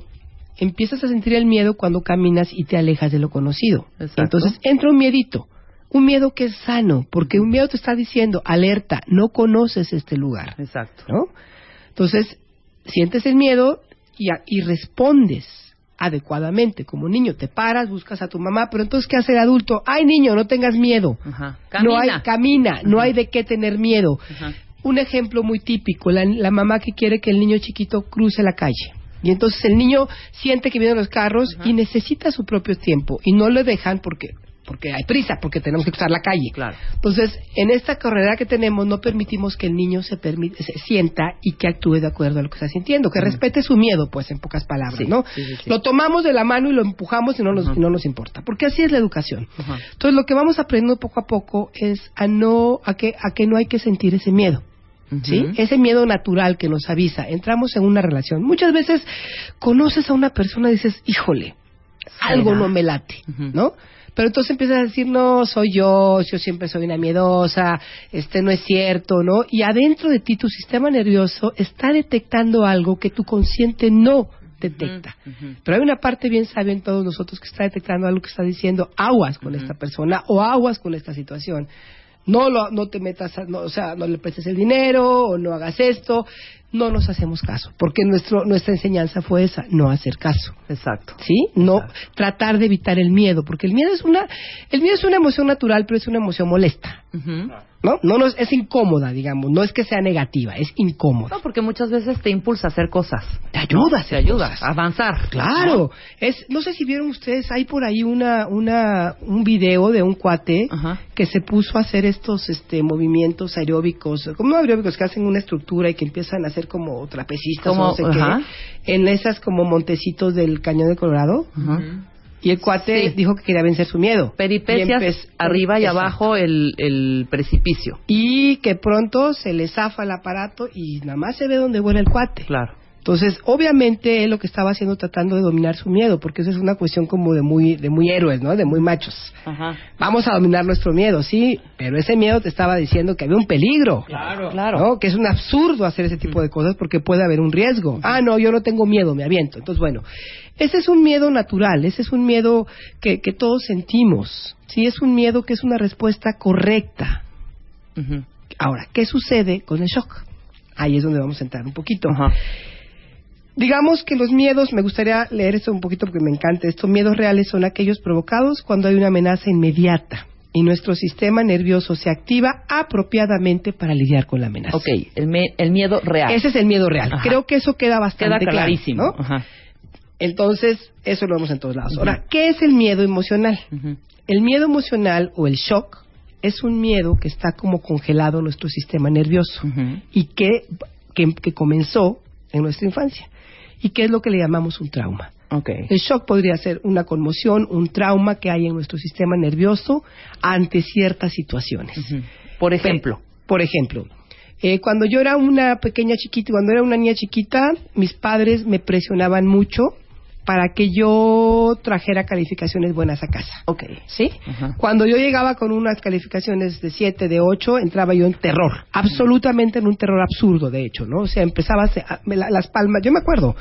empiezas 0.59 1.05
a 1.05 1.09
sentir 1.09 1.35
el 1.35 1.47
miedo 1.47 1.75
cuando 1.75 2.03
caminas 2.03 2.49
y 2.53 2.65
te 2.65 2.77
alejas 2.77 3.13
de 3.13 3.21
lo 3.21 3.31
conocido. 3.31 3.87
Entonces 4.17 4.59
entra 4.65 4.91
un 4.91 4.99
miedito 4.99 5.47
un 5.95 6.05
miedo 6.05 6.35
que 6.35 6.47
es 6.47 6.57
sano, 6.67 7.07
porque 7.09 7.39
un 7.39 7.51
miedo 7.51 7.69
te 7.69 7.77
está 7.77 7.95
diciendo, 7.95 8.43
alerta, 8.45 9.01
no 9.07 9.29
conoces 9.29 9.93
este 9.93 10.17
lugar. 10.17 10.57
Exacto. 10.59 11.05
¿no? 11.09 11.29
Entonces, 11.89 12.37
sientes 12.85 13.25
el 13.27 13.37
miedo 13.37 13.81
y, 14.19 14.27
y 14.47 14.63
respondes 14.63 15.47
adecuadamente. 15.97 16.85
Como 16.85 17.09
niño, 17.09 17.37
te 17.37 17.47
paras, 17.47 17.89
buscas 17.89 18.23
a 18.23 18.29
tu 18.29 18.41
mamá, 18.41 18.71
pero 18.73 18.83
entonces, 18.83 19.07
¿qué 19.07 19.19
hace 19.19 19.33
el 19.33 19.39
adulto? 19.39 19.85
Ay, 19.87 20.05
niño, 20.05 20.35
no 20.35 20.49
tengas 20.49 20.75
miedo. 20.75 21.17
Camina. 21.69 21.85
No 21.85 21.97
hay, 21.97 22.11
camina, 22.23 22.81
no 22.83 23.01
hay 23.01 23.13
de 23.13 23.29
qué 23.29 23.45
tener 23.45 23.79
miedo. 23.79 24.19
Un 24.83 24.99
ejemplo 24.99 25.45
muy 25.45 25.61
típico, 25.61 26.11
la, 26.11 26.25
la 26.25 26.51
mamá 26.51 26.81
que 26.81 26.91
quiere 26.91 27.21
que 27.21 27.31
el 27.31 27.39
niño 27.39 27.59
chiquito 27.59 28.03
cruce 28.03 28.43
la 28.43 28.55
calle. 28.55 28.93
Y 29.23 29.31
entonces 29.31 29.65
el 29.65 29.77
niño 29.77 30.09
siente 30.33 30.73
que 30.73 30.81
vienen 30.81 30.99
los 30.99 31.09
carros 31.09 31.57
y 31.65 31.73
necesita 31.73 32.33
su 32.33 32.45
propio 32.45 32.77
tiempo 32.77 33.21
y 33.25 33.33
no 33.33 33.49
le 33.49 33.63
dejan 33.63 34.01
porque 34.01 34.31
porque 34.65 34.93
hay 34.93 35.05
prisa, 35.05 35.39
porque 35.41 35.61
tenemos 35.61 35.85
que 35.85 35.91
cruzar 35.91 36.11
la 36.11 36.21
calle. 36.21 36.51
Claro. 36.53 36.77
Entonces, 36.95 37.39
en 37.55 37.71
esta 37.71 37.97
carrera 37.97 38.37
que 38.37 38.47
tenemos, 38.47 38.87
no 38.87 39.01
permitimos 39.01 39.57
que 39.57 39.67
el 39.67 39.75
niño 39.75 40.03
se, 40.03 40.17
se 40.17 40.79
sienta 40.85 41.35
y 41.43 41.53
que 41.53 41.69
actúe 41.69 42.01
de 42.01 42.07
acuerdo 42.07 42.41
a 42.41 42.43
lo 42.43 42.49
que 42.49 42.57
está 42.57 42.69
sintiendo, 42.69 43.11
que 43.11 43.21
respete 43.21 43.63
su 43.63 43.77
miedo, 43.77 44.09
pues, 44.11 44.31
en 44.31 44.39
pocas 44.39 44.65
palabras, 44.65 45.09
¿no? 45.09 45.25
lo 45.67 45.81
tomamos 45.81 46.25
de 46.25 46.33
la 46.33 46.45
mano 46.45 46.71
y 46.71 46.73
lo 46.73 46.83
empujamos 46.83 47.39
y 47.39 47.43
no 47.43 47.53
nos, 47.53 47.77
no 47.77 47.91
nos 47.91 48.05
importa, 48.05 48.43
porque 48.45 48.67
así 48.67 48.83
es 48.83 48.91
la 48.91 48.99
educación. 48.99 49.49
Entonces, 49.59 50.15
lo 50.15 50.25
que 50.25 50.35
vamos 50.35 50.59
aprendiendo 50.59 50.99
poco 50.99 51.21
a 51.21 51.27
poco 51.27 51.71
es 51.75 52.11
a 52.15 52.27
no, 52.27 52.81
a 52.85 52.95
que, 52.95 53.15
a 53.21 53.33
que 53.35 53.47
no 53.47 53.57
hay 53.57 53.67
que 53.67 53.79
sentir 53.79 54.15
ese 54.15 54.33
miedo. 54.33 54.63
¿Sí? 55.23 55.45
Ese 55.57 55.79
miedo 55.79 56.07
natural 56.07 56.57
que 56.57 56.69
nos 56.69 56.91
avisa. 56.91 57.29
Entramos 57.29 57.77
en 57.77 57.85
una 57.85 58.03
relación. 58.03 58.43
Muchas 58.43 58.73
veces 58.73 59.01
conoces 59.61 60.11
a 60.11 60.13
una 60.13 60.31
persona 60.31 60.71
y 60.71 60.73
dices, 60.73 61.01
híjole, 61.05 61.55
algo 62.21 62.55
no 62.55 62.69
me 62.69 62.83
late, 62.83 63.23
¿no? 63.39 63.75
Pero 64.15 64.29
entonces 64.29 64.53
empiezas 64.53 64.79
a 64.79 64.83
decir, 64.83 65.07
no, 65.07 65.45
soy 65.45 65.73
yo, 65.73 66.21
yo 66.21 66.39
siempre 66.39 66.69
soy 66.69 66.85
una 66.85 66.97
miedosa, 66.97 67.81
este 68.13 68.43
no 68.43 68.51
es 68.51 68.61
cierto, 68.65 69.23
¿no? 69.23 69.45
Y 69.51 69.63
adentro 69.63 70.09
de 70.09 70.21
ti 70.21 70.37
tu 70.37 70.49
sistema 70.49 70.91
nervioso 70.91 71.53
está 71.57 71.93
detectando 71.93 72.65
algo 72.65 72.97
que 72.97 73.11
tu 73.11 73.25
consciente 73.25 73.91
no 73.91 74.29
detecta. 74.61 75.17
Pero 75.65 75.77
hay 75.77 75.83
una 75.83 75.97
parte 75.97 76.29
bien 76.29 76.47
sabia 76.47 76.73
en 76.73 76.81
todos 76.81 77.05
nosotros 77.05 77.41
que 77.41 77.49
está 77.49 77.65
detectando 77.65 78.07
algo 78.07 78.21
que 78.21 78.31
está 78.31 78.43
diciendo 78.43 78.91
aguas 78.97 79.39
con 79.39 79.55
esta 79.55 79.75
persona 79.75 80.23
o 80.29 80.41
aguas 80.41 80.79
con 80.79 80.95
esta 80.95 81.13
situación. 81.13 81.69
No, 82.27 82.49
lo, 82.49 82.71
no 82.71 82.89
te 82.89 83.01
metas, 83.01 83.33
no, 83.49 83.59
o 83.59 83.69
sea, 83.69 83.95
no 83.97 84.07
le 84.07 84.17
prestes 84.17 84.47
el 84.47 84.57
dinero 84.57 85.25
o 85.25 85.39
no 85.39 85.53
hagas 85.53 85.79
esto 85.79 86.25
no 86.73 86.91
nos 86.91 87.09
hacemos 87.09 87.41
caso, 87.41 87.73
porque 87.79 88.05
nuestro, 88.05 88.45
nuestra 88.45 88.75
enseñanza 88.75 89.23
fue 89.23 89.45
esa, 89.45 89.65
no 89.71 89.91
hacer 89.91 90.19
caso. 90.19 90.55
Exacto. 90.69 91.15
¿Sí? 91.21 91.47
No 91.55 91.81
tratar 92.15 92.59
de 92.59 92.67
evitar 92.67 92.99
el 92.99 93.11
miedo, 93.11 93.45
porque 93.45 93.67
el 93.67 93.75
miedo 93.75 93.93
es 93.93 94.03
una 94.03 94.27
el 94.71 94.81
miedo 94.81 94.97
es 94.97 95.05
una 95.05 95.17
emoción 95.17 95.47
natural, 95.47 95.85
pero 95.87 95.99
es 95.99 96.09
una 96.09 96.19
emoción 96.19 96.49
molesta. 96.49 97.05
¿No? 97.85 98.01
No 98.03 98.19
nos, 98.19 98.35
es 98.39 98.51
incómoda, 98.53 99.13
digamos, 99.13 99.51
no 99.51 99.63
es 99.63 99.73
que 99.73 99.85
sea 99.85 100.01
negativa, 100.01 100.55
es 100.57 100.73
incómoda. 100.75 101.37
No, 101.37 101.43
porque 101.43 101.61
muchas 101.61 101.91
veces 101.91 102.19
te 102.23 102.31
impulsa 102.31 102.67
a 102.67 102.71
hacer 102.71 102.89
cosas. 102.89 103.25
Te 103.53 103.59
ayuda, 103.59 104.05
te 104.09 104.17
ayuda 104.17 104.55
a 104.59 104.71
avanzar. 104.71 105.29
Claro. 105.29 105.91
Es 106.19 106.47
no 106.49 106.63
sé 106.63 106.73
si 106.73 106.85
vieron 106.85 107.09
ustedes, 107.09 107.53
hay 107.53 107.67
por 107.67 107.85
ahí 107.85 108.03
una 108.03 108.49
una 108.49 109.17
un 109.21 109.45
video 109.45 109.91
de 109.91 110.03
un 110.03 110.15
cuate 110.15 110.69
que 111.15 111.27
se 111.27 111.41
puso 111.43 111.77
a 111.77 111.83
hacer 111.83 112.07
estos 112.07 112.49
este 112.49 112.83
movimientos 112.83 113.57
aeróbicos, 113.59 114.31
como 114.37 114.57
aeróbicos 114.57 114.97
que 114.97 115.05
hacen 115.05 115.27
una 115.27 115.39
estructura 115.39 115.91
y 115.91 115.95
que 115.95 116.07
empiezan 116.07 116.45
a 116.45 116.49
hacer 116.49 116.64
como 116.67 117.07
trapecistas 117.07 117.73
o 117.73 117.77
no 117.77 117.95
sé 117.95 118.03
qué, 118.13 118.93
en 118.95 119.09
esas 119.09 119.41
como 119.41 119.65
montecitos 119.65 120.35
del 120.35 120.61
Cañón 120.61 120.89
de 120.89 120.97
Colorado. 120.97 121.47
Y 122.43 122.51
el 122.51 122.61
cuate 122.61 123.11
dijo 123.17 123.35
que 123.35 123.43
quería 123.43 123.63
vencer 123.63 123.87
su 123.87 123.99
miedo. 123.99 124.35
Peripecias 124.37 125.29
arriba 125.39 125.81
y 125.81 125.87
abajo 125.87 126.37
el, 126.37 126.75
el, 126.77 127.27
precipicio. 127.31 127.99
Y 128.07 128.57
que 128.59 128.75
pronto 128.75 129.33
se 129.33 129.55
le 129.55 129.67
zafa 129.67 130.03
el 130.03 130.11
aparato 130.11 130.69
y 130.73 131.01
nada 131.01 131.17
más 131.17 131.37
se 131.37 131.49
ve 131.49 131.57
donde 131.57 131.81
vuela 131.81 132.01
el 132.01 132.07
cuate. 132.07 132.45
Claro. 132.45 132.84
Entonces, 133.05 133.39
obviamente, 133.45 134.25
él 134.25 134.31
lo 134.31 134.39
que 134.39 134.47
estaba 134.47 134.71
haciendo 134.71 134.97
tratando 134.97 135.37
de 135.37 135.43
dominar 135.43 135.77
su 135.77 135.91
miedo, 135.91 136.19
porque 136.19 136.41
eso 136.41 136.51
es 136.51 136.57
una 136.57 136.77
cuestión 136.77 137.05
como 137.05 137.35
de 137.35 137.43
muy, 137.43 137.77
de 137.77 137.91
muy 137.91 138.09
héroes, 138.09 138.41
¿no? 138.41 138.57
De 138.57 138.65
muy 138.65 138.81
machos. 138.81 139.15
Ajá. 139.45 139.77
Vamos 139.99 140.27
a 140.27 140.33
dominar 140.33 140.65
nuestro 140.65 140.95
miedo, 140.95 141.23
sí, 141.23 141.61
pero 141.77 141.99
ese 141.99 142.17
miedo 142.17 142.41
te 142.41 142.49
estaba 142.49 142.77
diciendo 142.77 143.15
que 143.15 143.27
había 143.27 143.37
un 143.37 143.45
peligro. 143.45 144.05
Claro, 144.07 144.49
claro. 144.49 144.99
Que 144.99 145.09
es 145.09 145.15
un 145.15 145.27
absurdo 145.27 145.85
hacer 145.85 146.07
ese 146.07 146.17
tipo 146.17 146.41
de 146.41 146.49
cosas 146.49 146.77
porque 146.77 146.99
puede 146.99 147.23
haber 147.23 147.41
un 147.41 147.53
riesgo. 147.53 148.01
Ah, 148.03 148.23
no, 148.23 148.39
yo 148.39 148.51
no 148.51 148.63
tengo 148.63 148.87
miedo, 148.87 149.15
me 149.15 149.23
aviento. 149.23 149.59
Entonces, 149.59 149.79
bueno, 149.79 150.03
ese 150.57 150.79
es 150.79 150.89
un 150.89 151.03
miedo 151.03 151.31
natural, 151.31 151.85
ese 151.85 152.01
es 152.01 152.11
un 152.11 152.25
miedo 152.25 152.67
que, 153.03 153.21
que 153.21 153.35
todos 153.35 153.65
sentimos. 153.67 154.57
Sí, 154.69 154.87
es 154.87 155.03
un 155.03 155.15
miedo 155.15 155.43
que 155.43 155.53
es 155.53 155.63
una 155.63 155.77
respuesta 155.77 156.39
correcta. 156.39 157.23
Ahora, 158.59 158.87
¿qué 158.95 159.05
sucede 159.05 159.61
con 159.61 159.83
el 159.83 159.89
shock? 159.89 160.25
Ahí 160.75 160.97
es 160.97 161.03
donde 161.03 161.21
vamos 161.21 161.39
a 161.43 161.45
entrar 161.45 161.67
un 161.67 161.75
poquito. 161.75 162.09
Ajá. 162.09 162.33
Digamos 163.57 164.03
que 164.03 164.17
los 164.17 164.31
miedos, 164.31 164.73
me 164.73 164.83
gustaría 164.83 165.29
leer 165.31 165.55
esto 165.55 165.71
un 165.71 165.81
poquito 165.81 166.07
porque 166.07 166.21
me 166.21 166.31
encanta 166.31 166.69
esto, 166.69 166.89
miedos 166.89 167.17
reales 167.17 167.49
son 167.49 167.65
aquellos 167.65 168.01
provocados 168.01 168.63
cuando 168.63 168.89
hay 168.89 168.97
una 168.97 169.09
amenaza 169.09 169.49
inmediata 169.49 170.27
y 170.53 170.63
nuestro 170.63 170.95
sistema 170.95 171.43
nervioso 171.45 171.95
se 171.95 172.11
activa 172.11 172.65
apropiadamente 172.69 173.73
para 173.73 173.95
lidiar 173.95 174.27
con 174.27 174.41
la 174.41 174.49
amenaza. 174.49 174.77
Ok, 174.77 174.87
el, 175.15 175.71
miedo 175.71 176.01
real. 176.01 176.33
Ese 176.33 176.49
es 176.49 176.57
el 176.57 176.67
miedo 176.67 176.89
real. 176.89 177.11
Creo 177.23 177.45
que 177.45 177.57
eso 177.57 177.75
queda 177.75 177.99
bastante 177.99 178.39
queda 178.41 178.51
clarísimo. 178.51 179.15
Ajá. 179.19 179.45
Entonces, 180.21 180.93
eso 181.05 181.27
lo 181.27 181.35
vemos 181.37 181.51
en 181.51 181.59
todos 181.59 181.75
lados. 181.75 181.99
Ahora, 181.99 182.25
¿qué 182.31 182.49
es 182.49 182.63
el 182.63 182.73
miedo 182.73 183.03
emocional? 183.03 183.59
El 184.29 184.43
miedo 184.43 184.65
emocional 184.65 185.33
o 185.35 185.49
el 185.49 185.57
shock 185.57 186.05
es 186.41 186.63
un 186.63 186.81
miedo 186.81 187.17
que 187.21 187.29
está 187.29 187.53
como 187.53 187.81
congelado 187.81 188.39
en 188.39 188.45
nuestro 188.45 188.69
sistema 188.69 189.11
nervioso 189.11 189.61
y 190.13 190.27
que, 190.27 190.67
que 191.15 191.53
comenzó 191.53 192.21
en 192.53 192.63
nuestra 192.63 192.87
infancia 192.87 193.29
y 193.85 193.91
qué 193.91 194.05
es 194.05 194.11
lo 194.11 194.23
que 194.23 194.31
le 194.31 194.39
llamamos 194.39 194.81
un 194.81 194.89
trauma. 194.89 195.31
Okay. 195.51 195.87
El 195.91 195.99
shock 195.99 196.25
podría 196.25 196.57
ser 196.57 196.81
una 196.85 197.05
conmoción, 197.05 197.67
un 197.71 197.89
trauma 197.89 198.37
que 198.37 198.51
hay 198.51 198.67
en 198.67 198.73
nuestro 198.73 198.97
sistema 198.97 199.37
nervioso 199.37 200.03
ante 200.41 200.81
ciertas 200.81 201.35
situaciones. 201.35 201.95
Por 202.59 202.73
ejemplo. 202.73 203.21
por 203.47 203.61
ejemplo, 203.61 204.07
eh, 204.63 204.81
cuando 204.81 205.05
yo 205.05 205.21
era 205.21 205.37
una 205.37 205.77
pequeña 205.77 206.17
chiquita, 206.17 206.51
cuando 206.51 206.73
era 206.73 206.83
una 206.83 206.97
niña 206.97 207.15
chiquita, 207.15 207.75
mis 207.95 208.15
padres 208.15 208.65
me 208.65 208.79
presionaban 208.79 209.47
mucho 209.47 209.83
para 210.45 210.75
que 210.75 210.91
yo 210.91 211.79
trajera 211.83 212.25
calificaciones 212.25 212.95
buenas 212.95 213.23
a 213.23 213.29
casa. 213.29 213.63
Ok. 213.65 213.85
¿Sí? 214.07 214.31
Cuando 214.77 215.07
yo 215.07 215.17
llegaba 215.17 215.55
con 215.55 215.73
unas 215.73 216.01
calificaciones 216.01 216.81
de 216.81 216.91
7, 216.91 217.29
de 217.29 217.41
8, 217.41 217.79
entraba 217.79 218.15
yo 218.15 218.27
en 218.27 218.35
terror. 218.35 218.73
Absolutamente 218.93 219.79
en 219.79 219.87
un 219.87 219.97
terror 219.97 220.21
absurdo, 220.21 220.71
de 220.71 220.85
hecho, 220.85 221.07
¿no? 221.07 221.21
O 221.21 221.27
sea, 221.27 221.43
empezaba 221.43 221.85
a, 221.85 222.21
las 222.25 222.69
palmas, 222.69 223.03
yo 223.03 223.13
me 223.13 223.21
acuerdo, 223.21 223.55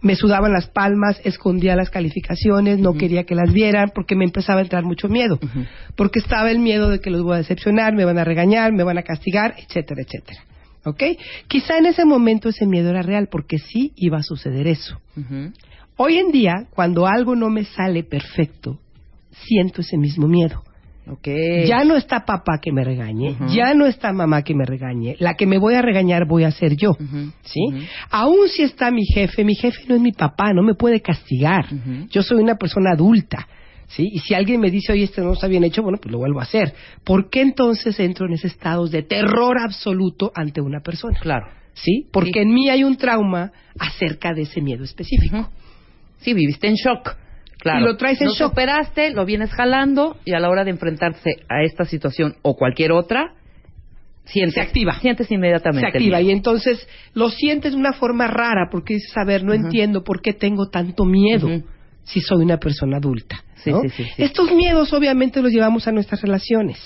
me 0.00 0.16
sudaban 0.16 0.52
las 0.52 0.68
palmas, 0.68 1.20
escondía 1.24 1.76
las 1.76 1.90
calificaciones, 1.90 2.78
no 2.78 2.94
quería 2.94 3.24
que 3.24 3.34
las 3.34 3.52
vieran 3.52 3.90
porque 3.94 4.16
me 4.16 4.24
empezaba 4.24 4.60
a 4.60 4.62
entrar 4.62 4.84
mucho 4.84 5.08
miedo. 5.08 5.38
Porque 5.96 6.20
estaba 6.20 6.50
el 6.50 6.58
miedo 6.58 6.88
de 6.88 7.00
que 7.00 7.10
los 7.10 7.22
voy 7.22 7.34
a 7.34 7.38
decepcionar, 7.38 7.94
me 7.94 8.04
van 8.04 8.18
a 8.18 8.24
regañar, 8.24 8.72
me 8.72 8.82
van 8.82 8.98
a 8.98 9.02
castigar, 9.02 9.54
etcétera, 9.58 10.02
etcétera. 10.02 10.40
¿Ok? 10.84 11.02
Quizá 11.46 11.76
en 11.76 11.86
ese 11.86 12.04
momento 12.06 12.48
ese 12.48 12.66
miedo 12.66 12.88
era 12.88 13.02
real 13.02 13.28
porque 13.30 13.58
sí 13.58 13.92
iba 13.96 14.18
a 14.18 14.22
suceder 14.22 14.66
eso. 14.66 14.98
Hoy 16.02 16.16
en 16.16 16.32
día, 16.32 16.66
cuando 16.74 17.06
algo 17.06 17.36
no 17.36 17.50
me 17.50 17.66
sale 17.66 18.04
perfecto, 18.04 18.78
siento 19.32 19.82
ese 19.82 19.98
mismo 19.98 20.28
miedo. 20.28 20.62
Okay. 21.06 21.66
Ya 21.66 21.84
no 21.84 21.94
está 21.94 22.24
papá 22.24 22.58
que 22.62 22.72
me 22.72 22.84
regañe, 22.84 23.36
ya 23.50 23.74
no 23.74 23.84
está 23.84 24.10
mamá 24.10 24.40
que 24.40 24.54
me 24.54 24.64
regañe, 24.64 25.16
la 25.18 25.34
que 25.34 25.46
me 25.46 25.58
voy 25.58 25.74
a 25.74 25.82
regañar 25.82 26.26
voy 26.26 26.44
a 26.44 26.52
ser 26.52 26.74
yo, 26.74 26.96
¿sí? 27.42 27.60
Aún 28.10 28.48
si 28.48 28.62
está 28.62 28.90
mi 28.90 29.04
jefe, 29.04 29.44
mi 29.44 29.54
jefe 29.54 29.82
no 29.88 29.94
es 29.94 30.00
mi 30.00 30.12
papá, 30.12 30.54
no 30.54 30.62
me 30.62 30.72
puede 30.72 31.02
castigar. 31.02 31.66
Yo 32.08 32.22
soy 32.22 32.38
una 32.38 32.54
persona 32.54 32.92
adulta, 32.92 33.46
¿sí? 33.88 34.08
Y 34.10 34.20
si 34.20 34.32
alguien 34.32 34.58
me 34.58 34.70
dice, 34.70 34.92
oye, 34.92 35.04
esto 35.04 35.22
no 35.22 35.34
está 35.34 35.48
bien 35.48 35.64
hecho, 35.64 35.82
bueno, 35.82 35.98
pues 36.00 36.10
lo 36.10 36.16
vuelvo 36.16 36.40
a 36.40 36.44
hacer. 36.44 36.72
¿Por 37.04 37.28
qué 37.28 37.42
entonces 37.42 38.00
entro 38.00 38.24
en 38.24 38.32
ese 38.32 38.46
estado 38.46 38.86
de 38.86 39.02
terror 39.02 39.58
absoluto 39.62 40.32
ante 40.34 40.62
una 40.62 40.80
persona? 40.80 41.18
Claro. 41.20 41.46
¿Sí? 41.74 42.06
Porque 42.10 42.40
en 42.40 42.54
mí 42.54 42.70
hay 42.70 42.84
un 42.84 42.96
trauma 42.96 43.52
acerca 43.78 44.32
de 44.32 44.42
ese 44.42 44.62
miedo 44.62 44.84
específico. 44.84 45.50
Sí, 46.20 46.34
viviste 46.34 46.66
en 46.68 46.74
shock. 46.74 47.16
Claro. 47.58 47.80
Y 47.80 47.84
lo 47.84 47.96
traes 47.96 48.20
en 48.20 48.28
Lo 48.28 48.34
shock. 48.34 48.50
superaste, 48.50 49.10
lo 49.10 49.24
vienes 49.26 49.50
jalando 49.50 50.16
y 50.24 50.32
a 50.32 50.40
la 50.40 50.48
hora 50.48 50.64
de 50.64 50.70
enfrentarse 50.70 51.30
a 51.48 51.62
esta 51.62 51.84
situación 51.84 52.36
o 52.42 52.56
cualquier 52.56 52.92
otra, 52.92 53.34
sientes, 54.24 54.54
Se 54.54 54.60
activa. 54.60 54.98
Sientes 55.00 55.30
inmediatamente. 55.30 55.90
se 55.90 55.98
activa 55.98 56.20
y 56.20 56.30
entonces 56.30 56.86
lo 57.14 57.28
sientes 57.28 57.72
de 57.72 57.78
una 57.78 57.92
forma 57.92 58.26
rara 58.28 58.68
porque 58.70 58.94
dices, 58.94 59.12
a 59.16 59.24
ver, 59.24 59.44
no 59.44 59.52
entiendo 59.52 60.02
por 60.04 60.22
qué 60.22 60.32
tengo 60.32 60.68
tanto 60.70 61.04
miedo 61.04 61.48
si 62.04 62.20
soy 62.20 62.44
una 62.44 62.56
persona 62.56 62.96
adulta. 62.96 63.44
¿no? 63.66 63.82
sí, 63.82 63.88
sí, 63.90 64.04
sí. 64.04 64.22
Estos 64.22 64.50
miedos 64.52 64.92
obviamente 64.94 65.42
los 65.42 65.52
llevamos 65.52 65.86
a 65.86 65.92
nuestras 65.92 66.22
relaciones. 66.22 66.78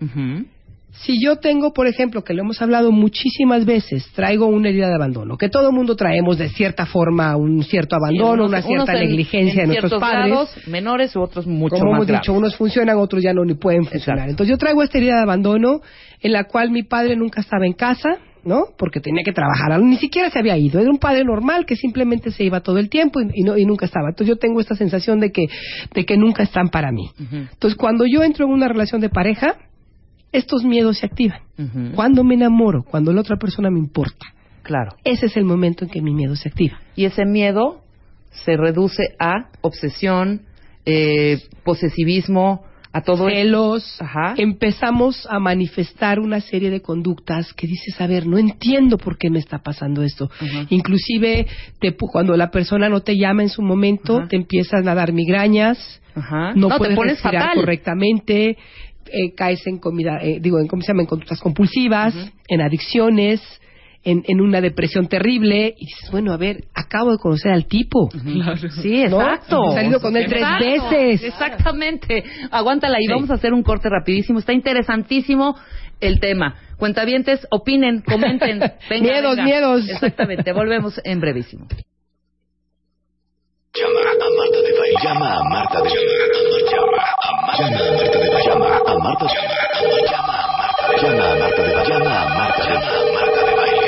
Ujú. 0.00 0.46
Si 0.92 1.22
yo 1.22 1.36
tengo, 1.36 1.72
por 1.72 1.86
ejemplo, 1.86 2.22
que 2.24 2.34
lo 2.34 2.42
hemos 2.42 2.60
hablado 2.60 2.90
muchísimas 2.92 3.64
veces, 3.64 4.06
traigo 4.14 4.46
una 4.46 4.68
herida 4.68 4.88
de 4.88 4.94
abandono, 4.94 5.36
que 5.38 5.48
todo 5.48 5.68
el 5.70 5.74
mundo 5.74 5.96
traemos 5.96 6.36
de 6.36 6.48
cierta 6.50 6.84
forma 6.86 7.36
un 7.36 7.62
cierto 7.62 7.96
abandono, 7.96 8.44
Unos- 8.46 8.48
una 8.48 8.62
cierta 8.62 8.92
en- 8.94 9.00
negligencia 9.08 9.62
en 9.62 9.68
de 9.70 9.74
nuestros 9.80 10.00
padres. 10.00 10.26
grados 10.30 10.66
menores 10.66 11.14
u 11.16 11.20
otros 11.22 11.46
mucho 11.46 11.76
Como 11.76 11.92
más 11.92 12.02
hemos 12.08 12.20
dicho, 12.20 12.32
unos 12.32 12.56
funcionan, 12.56 12.98
otros 12.98 13.22
ya 13.22 13.32
no 13.32 13.44
ni 13.44 13.54
pueden 13.54 13.84
funcionar. 13.84 14.18
Exacto. 14.18 14.30
Entonces 14.30 14.50
yo 14.50 14.58
traigo 14.58 14.82
esta 14.82 14.98
herida 14.98 15.16
de 15.16 15.22
abandono 15.22 15.80
en 16.20 16.32
la 16.32 16.44
cual 16.44 16.70
mi 16.70 16.82
padre 16.82 17.16
nunca 17.16 17.40
estaba 17.40 17.64
en 17.66 17.72
casa, 17.72 18.18
¿no? 18.44 18.64
Porque 18.78 19.00
tenía 19.00 19.22
que 19.22 19.32
trabajar, 19.32 19.80
ni 19.80 19.96
siquiera 19.96 20.28
se 20.30 20.38
había 20.38 20.56
ido. 20.56 20.80
Era 20.80 20.90
un 20.90 20.98
padre 20.98 21.24
normal 21.24 21.66
que 21.66 21.76
simplemente 21.76 22.30
se 22.30 22.42
iba 22.44 22.60
todo 22.60 22.78
el 22.78 22.88
tiempo 22.88 23.20
y, 23.20 23.28
y 23.34 23.42
no, 23.42 23.56
y 23.56 23.64
nunca 23.64 23.86
estaba. 23.86 24.08
Entonces 24.08 24.28
yo 24.34 24.36
tengo 24.38 24.60
esta 24.60 24.74
sensación 24.74 25.20
de 25.20 25.30
que, 25.30 25.46
de 25.94 26.04
que 26.04 26.16
nunca 26.16 26.42
están 26.42 26.68
para 26.68 26.90
mí. 26.90 27.10
Entonces 27.30 27.76
cuando 27.76 28.04
yo 28.06 28.22
entro 28.22 28.46
en 28.46 28.52
una 28.52 28.66
relación 28.68 29.00
de 29.00 29.08
pareja, 29.10 29.56
estos 30.32 30.64
miedos 30.64 30.98
se 30.98 31.06
activan. 31.06 31.40
Cuando 31.94 32.24
me 32.24 32.34
enamoro, 32.34 32.82
cuando 32.84 33.12
la 33.12 33.20
otra 33.20 33.36
persona 33.36 33.70
me 33.70 33.78
importa, 33.78 34.26
Claro. 34.62 34.92
ese 35.04 35.26
es 35.26 35.36
el 35.36 35.44
momento 35.44 35.84
en 35.84 35.90
que 35.90 36.00
mi 36.00 36.14
miedo 36.14 36.36
se 36.36 36.48
activa. 36.48 36.78
Y 36.96 37.04
ese 37.04 37.24
miedo 37.24 37.82
se 38.30 38.56
reduce 38.56 39.02
a 39.18 39.50
obsesión, 39.60 40.42
eh, 40.86 41.38
posesivismo, 41.64 42.64
a 42.92 43.02
todo 43.02 43.28
eso. 43.28 43.36
celos, 43.36 44.02
Ajá. 44.02 44.34
empezamos 44.36 45.24
a 45.30 45.38
manifestar 45.38 46.18
una 46.18 46.40
serie 46.40 46.70
de 46.70 46.80
conductas 46.80 47.52
que 47.54 47.66
dices, 47.68 48.00
a 48.00 48.06
ver, 48.08 48.26
no 48.26 48.36
entiendo 48.36 48.98
por 48.98 49.16
qué 49.16 49.30
me 49.30 49.38
está 49.38 49.58
pasando 49.58 50.02
esto. 50.02 50.28
Inclusive 50.70 51.46
te 51.80 51.94
cuando 51.96 52.36
la 52.36 52.50
persona 52.50 52.88
no 52.88 53.00
te 53.00 53.16
llama 53.16 53.42
en 53.42 53.48
su 53.48 53.62
momento, 53.62 54.26
te 54.28 54.34
empiezan 54.36 54.88
a 54.88 54.94
dar 54.94 55.12
migrañas, 55.12 56.00
Ajá. 56.16 56.52
no, 56.56 56.68
te 56.68 56.78
puedes 56.78 56.96
pones 56.96 57.12
respirar 57.22 57.42
fatal. 57.44 57.56
correctamente, 57.60 58.56
eh, 59.06 59.34
caes 59.34 59.66
en 59.66 59.78
comida, 59.78 60.18
eh, 60.22 60.38
digo, 60.40 60.58
en 60.60 60.66
cómo 60.66 60.82
se 60.82 60.88
llama, 60.88 61.02
en 61.02 61.06
conductas 61.08 61.40
compulsivas, 61.40 62.14
en 62.48 62.60
adicciones, 62.60 63.40
en, 64.02 64.22
en 64.28 64.40
una 64.40 64.60
depresión 64.62 65.08
terrible 65.08 65.74
y 65.76 65.84
dices, 65.86 66.10
bueno, 66.10 66.32
a 66.32 66.38
ver, 66.38 66.64
acabo 66.74 67.10
de 67.12 67.18
conocer 67.18 67.52
al 67.52 67.66
tipo. 67.66 68.08
Sí, 68.82 69.04
¿No? 69.10 69.20
exacto. 69.20 69.72
He 69.72 69.74
salido 69.74 70.00
con 70.00 70.16
él 70.16 70.26
tres 70.26 70.40
Exacto, 70.42 70.66
veces. 70.90 71.22
Exactamente. 71.24 72.24
Aguántala 72.50 72.98
y 72.98 73.04
Sí. 73.06 73.12
vamos 73.12 73.30
a 73.30 73.34
hacer 73.34 73.52
un 73.52 73.62
corte 73.62 73.88
rapidísimo. 73.90 74.38
Está 74.38 74.52
interesantísimo 74.54 75.54
el 76.00 76.18
tema. 76.18 76.54
Cuentavientes, 76.78 77.46
opinen, 77.50 78.00
comenten. 78.00 78.58
Venga, 78.88 79.02
Miedos, 79.12 79.36
venga. 79.36 79.44
miedos. 79.44 79.88
Exactamente. 79.90 80.50
Volvemos 80.54 80.98
en 81.04 81.20
brevísimo. 81.20 81.66
Llama 83.74 84.00
a 84.00 84.04
Marta 84.14 84.56
de 84.62 84.72
Baile. 84.78 84.96
Llama 85.04 85.36
a 85.36 85.44
Marta 85.44 85.78
de 85.82 85.88
Baile. 85.90 86.70
Llama 86.72 87.02
a 87.22 87.46
Marta 87.46 87.68
de 87.68 88.08
Baile. 88.08 88.19
A 88.90 88.98
Marta. 88.98 89.22
Llama 90.10 90.34
a 90.34 90.50
Marta 90.58 90.82
de 90.82 90.90
Baile. 90.90 91.08
Llama 91.14 91.30
a 91.30 91.38
Marta 91.38 91.62
de 91.62 91.70
Baile. 91.74 91.90
Llama 91.90 92.10
a 92.10 92.12
Marta 93.14 93.40
de 93.46 93.54
Baile. 93.54 93.86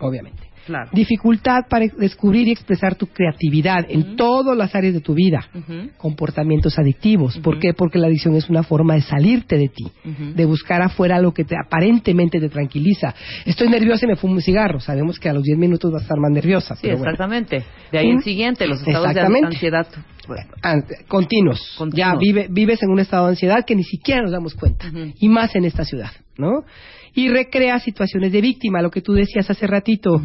obviamente. 0.00 0.47
Claro. 0.68 0.90
Dificultad 0.92 1.62
para 1.70 1.86
descubrir 1.98 2.46
y 2.46 2.50
expresar 2.52 2.94
tu 2.94 3.06
creatividad 3.06 3.86
en 3.88 4.16
todas 4.16 4.54
las 4.54 4.74
áreas 4.74 4.92
de 4.92 5.00
tu 5.00 5.14
vida. 5.14 5.48
Comportamientos 5.96 6.78
adictivos. 6.78 7.38
¿Por 7.38 7.58
qué? 7.58 7.72
Porque 7.72 7.98
la 7.98 8.06
adicción 8.06 8.34
es 8.36 8.50
una 8.50 8.62
forma 8.62 8.92
de 8.94 9.00
salirte 9.00 9.56
de 9.56 9.68
ti, 9.68 9.86
de 10.34 10.44
buscar 10.44 10.82
afuera 10.82 11.16
algo 11.16 11.32
que 11.32 11.44
te, 11.44 11.54
aparentemente 11.56 12.38
te 12.38 12.50
tranquiliza. 12.50 13.14
Estoy 13.46 13.68
nerviosa 13.70 14.04
y 14.04 14.08
me 14.08 14.16
fumo 14.16 14.34
un 14.34 14.42
cigarro. 14.42 14.78
Sabemos 14.78 15.18
que 15.18 15.30
a 15.30 15.32
los 15.32 15.42
10 15.42 15.56
minutos 15.56 15.90
vas 15.90 16.02
a 16.02 16.04
estar 16.04 16.18
más 16.18 16.30
nerviosa. 16.32 16.74
Sí, 16.74 16.82
pero 16.82 16.98
bueno. 16.98 17.10
exactamente. 17.12 17.64
De 17.90 17.98
ahí 17.98 18.10
Un- 18.10 18.18
el 18.18 18.22
siguiente, 18.22 18.66
los 18.66 18.80
estados 18.86 19.14
de 19.14 19.20
ansiedad. 19.46 19.86
Continuos. 21.08 21.74
Continuos. 21.78 22.12
Ya 22.12 22.14
vive- 22.18 22.48
vives 22.50 22.82
en 22.82 22.90
un 22.90 22.98
estado 23.00 23.24
de 23.26 23.30
ansiedad 23.30 23.64
que 23.66 23.74
ni 23.74 23.84
siquiera 23.84 24.22
nos 24.22 24.32
damos 24.32 24.54
cuenta. 24.54 24.86
Y 25.18 25.28
más 25.28 25.54
en 25.56 25.64
esta 25.64 25.84
ciudad, 25.84 26.10
¿no? 26.36 26.64
Y 27.14 27.28
recrea 27.28 27.78
situaciones 27.80 28.32
de 28.32 28.40
víctima, 28.40 28.82
lo 28.82 28.90
que 28.90 29.00
tú 29.02 29.12
decías 29.12 29.48
hace 29.50 29.66
ratito. 29.66 30.20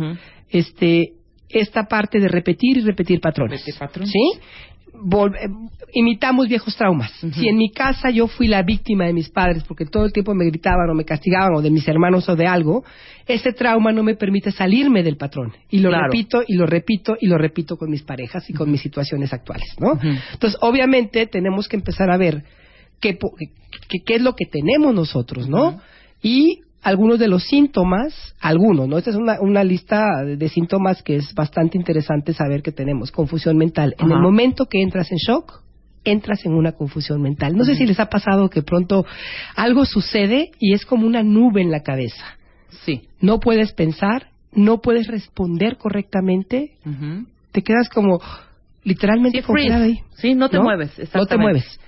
Este, 0.49 1.13
esta 1.49 1.83
parte 1.83 2.19
de 2.19 2.27
repetir 2.27 2.77
y 2.77 2.81
repetir 2.81 3.19
patrones. 3.19 3.59
Repetir 3.61 3.79
patrones. 3.79 4.11
¿Sí? 4.11 4.39
Vol- 5.05 5.35
eh, 5.35 5.49
imitamos 5.93 6.47
viejos 6.47 6.75
traumas. 6.77 7.11
Si 7.33 7.47
en 7.49 7.57
mi 7.57 7.71
casa 7.71 8.09
yo 8.11 8.27
fui 8.27 8.47
la 8.47 8.61
víctima 8.61 9.05
de 9.05 9.13
mis 9.13 9.29
padres 9.29 9.63
porque 9.67 9.85
todo 9.85 10.05
el 10.05 10.13
tiempo 10.13 10.33
me 10.35 10.45
gritaban 10.45 10.89
o 10.89 10.93
me 10.93 11.03
castigaban 11.03 11.55
o 11.55 11.61
de 11.61 11.71
mis 11.71 11.87
hermanos 11.87 12.29
o 12.29 12.35
de 12.35 12.45
algo, 12.45 12.83
ese 13.27 13.51
trauma 13.53 13.91
no 13.91 14.03
me 14.03 14.15
permite 14.15 14.51
salirme 14.51 15.01
del 15.03 15.17
patrón. 15.17 15.51
Y 15.69 15.79
lo 15.79 15.89
Claro. 15.89 16.05
repito 16.05 16.43
y 16.47 16.55
lo 16.55 16.65
repito 16.67 17.15
y 17.19 17.27
lo 17.27 17.37
repito 17.37 17.75
con 17.75 17.89
mis 17.89 18.03
parejas 18.03 18.47
y 18.49 18.53
con 18.53 18.71
mis 18.71 18.81
situaciones 18.81 19.33
actuales, 19.33 19.67
¿no? 19.79 19.99
Entonces, 20.31 20.57
obviamente, 20.61 21.25
tenemos 21.27 21.67
que 21.67 21.75
empezar 21.75 22.09
a 22.11 22.17
ver 22.17 22.43
qué, 23.01 23.17
qué- 23.89 23.99
qué 24.05 24.15
es 24.15 24.21
lo 24.21 24.35
que 24.35 24.45
tenemos 24.45 24.93
nosotros, 24.93 25.49
¿no? 25.49 25.81
Y 26.21 26.59
algunos 26.83 27.17
de 27.17 27.27
los 27.27 27.43
síntomas, 27.43 28.35
algunos, 28.39 28.87
¿no? 28.87 28.97
Esta 28.97 29.11
es 29.11 29.15
una, 29.15 29.39
una 29.41 29.63
lista 29.63 30.23
de, 30.23 30.37
de 30.37 30.49
síntomas 30.49 31.01
que 31.01 31.15
es 31.15 31.33
bastante 31.33 31.77
interesante 31.77 32.33
saber 32.33 32.61
que 32.61 32.71
tenemos. 32.71 33.11
Confusión 33.11 33.57
mental. 33.57 33.95
En 33.99 34.11
el 34.11 34.19
momento 34.19 34.65
que 34.65 34.81
entras 34.81 35.11
en 35.11 35.17
shock, 35.17 35.63
entras 36.03 36.45
en 36.45 36.53
una 36.53 36.73
confusión 36.73 37.21
mental. 37.21 37.55
No 37.55 37.63
sé 37.63 37.75
si 37.75 37.85
les 37.85 37.99
ha 37.99 38.09
pasado 38.09 38.49
que 38.49 38.61
pronto 38.61 39.05
algo 39.55 39.85
sucede 39.85 40.51
y 40.59 40.73
es 40.73 40.85
como 40.85 41.07
una 41.07 41.23
nube 41.23 41.61
en 41.61 41.71
la 41.71 41.81
cabeza. 41.81 42.37
Sí. 42.85 43.07
No 43.21 43.39
puedes 43.39 43.71
pensar, 43.71 44.27
no 44.51 44.81
puedes 44.81 45.07
responder 45.07 45.77
correctamente, 45.77 46.73
te 47.51 47.61
quedas 47.61 47.89
como 47.89 48.19
literalmente 48.83 49.39
Sí, 49.39 49.43
congelado 49.45 49.83
ahí. 49.85 49.99
Sí, 50.15 50.35
no 50.35 50.49
te 50.49 50.59
mueves, 50.59 50.91
No 51.13 51.25
te 51.25 51.37
mueves. 51.37 51.79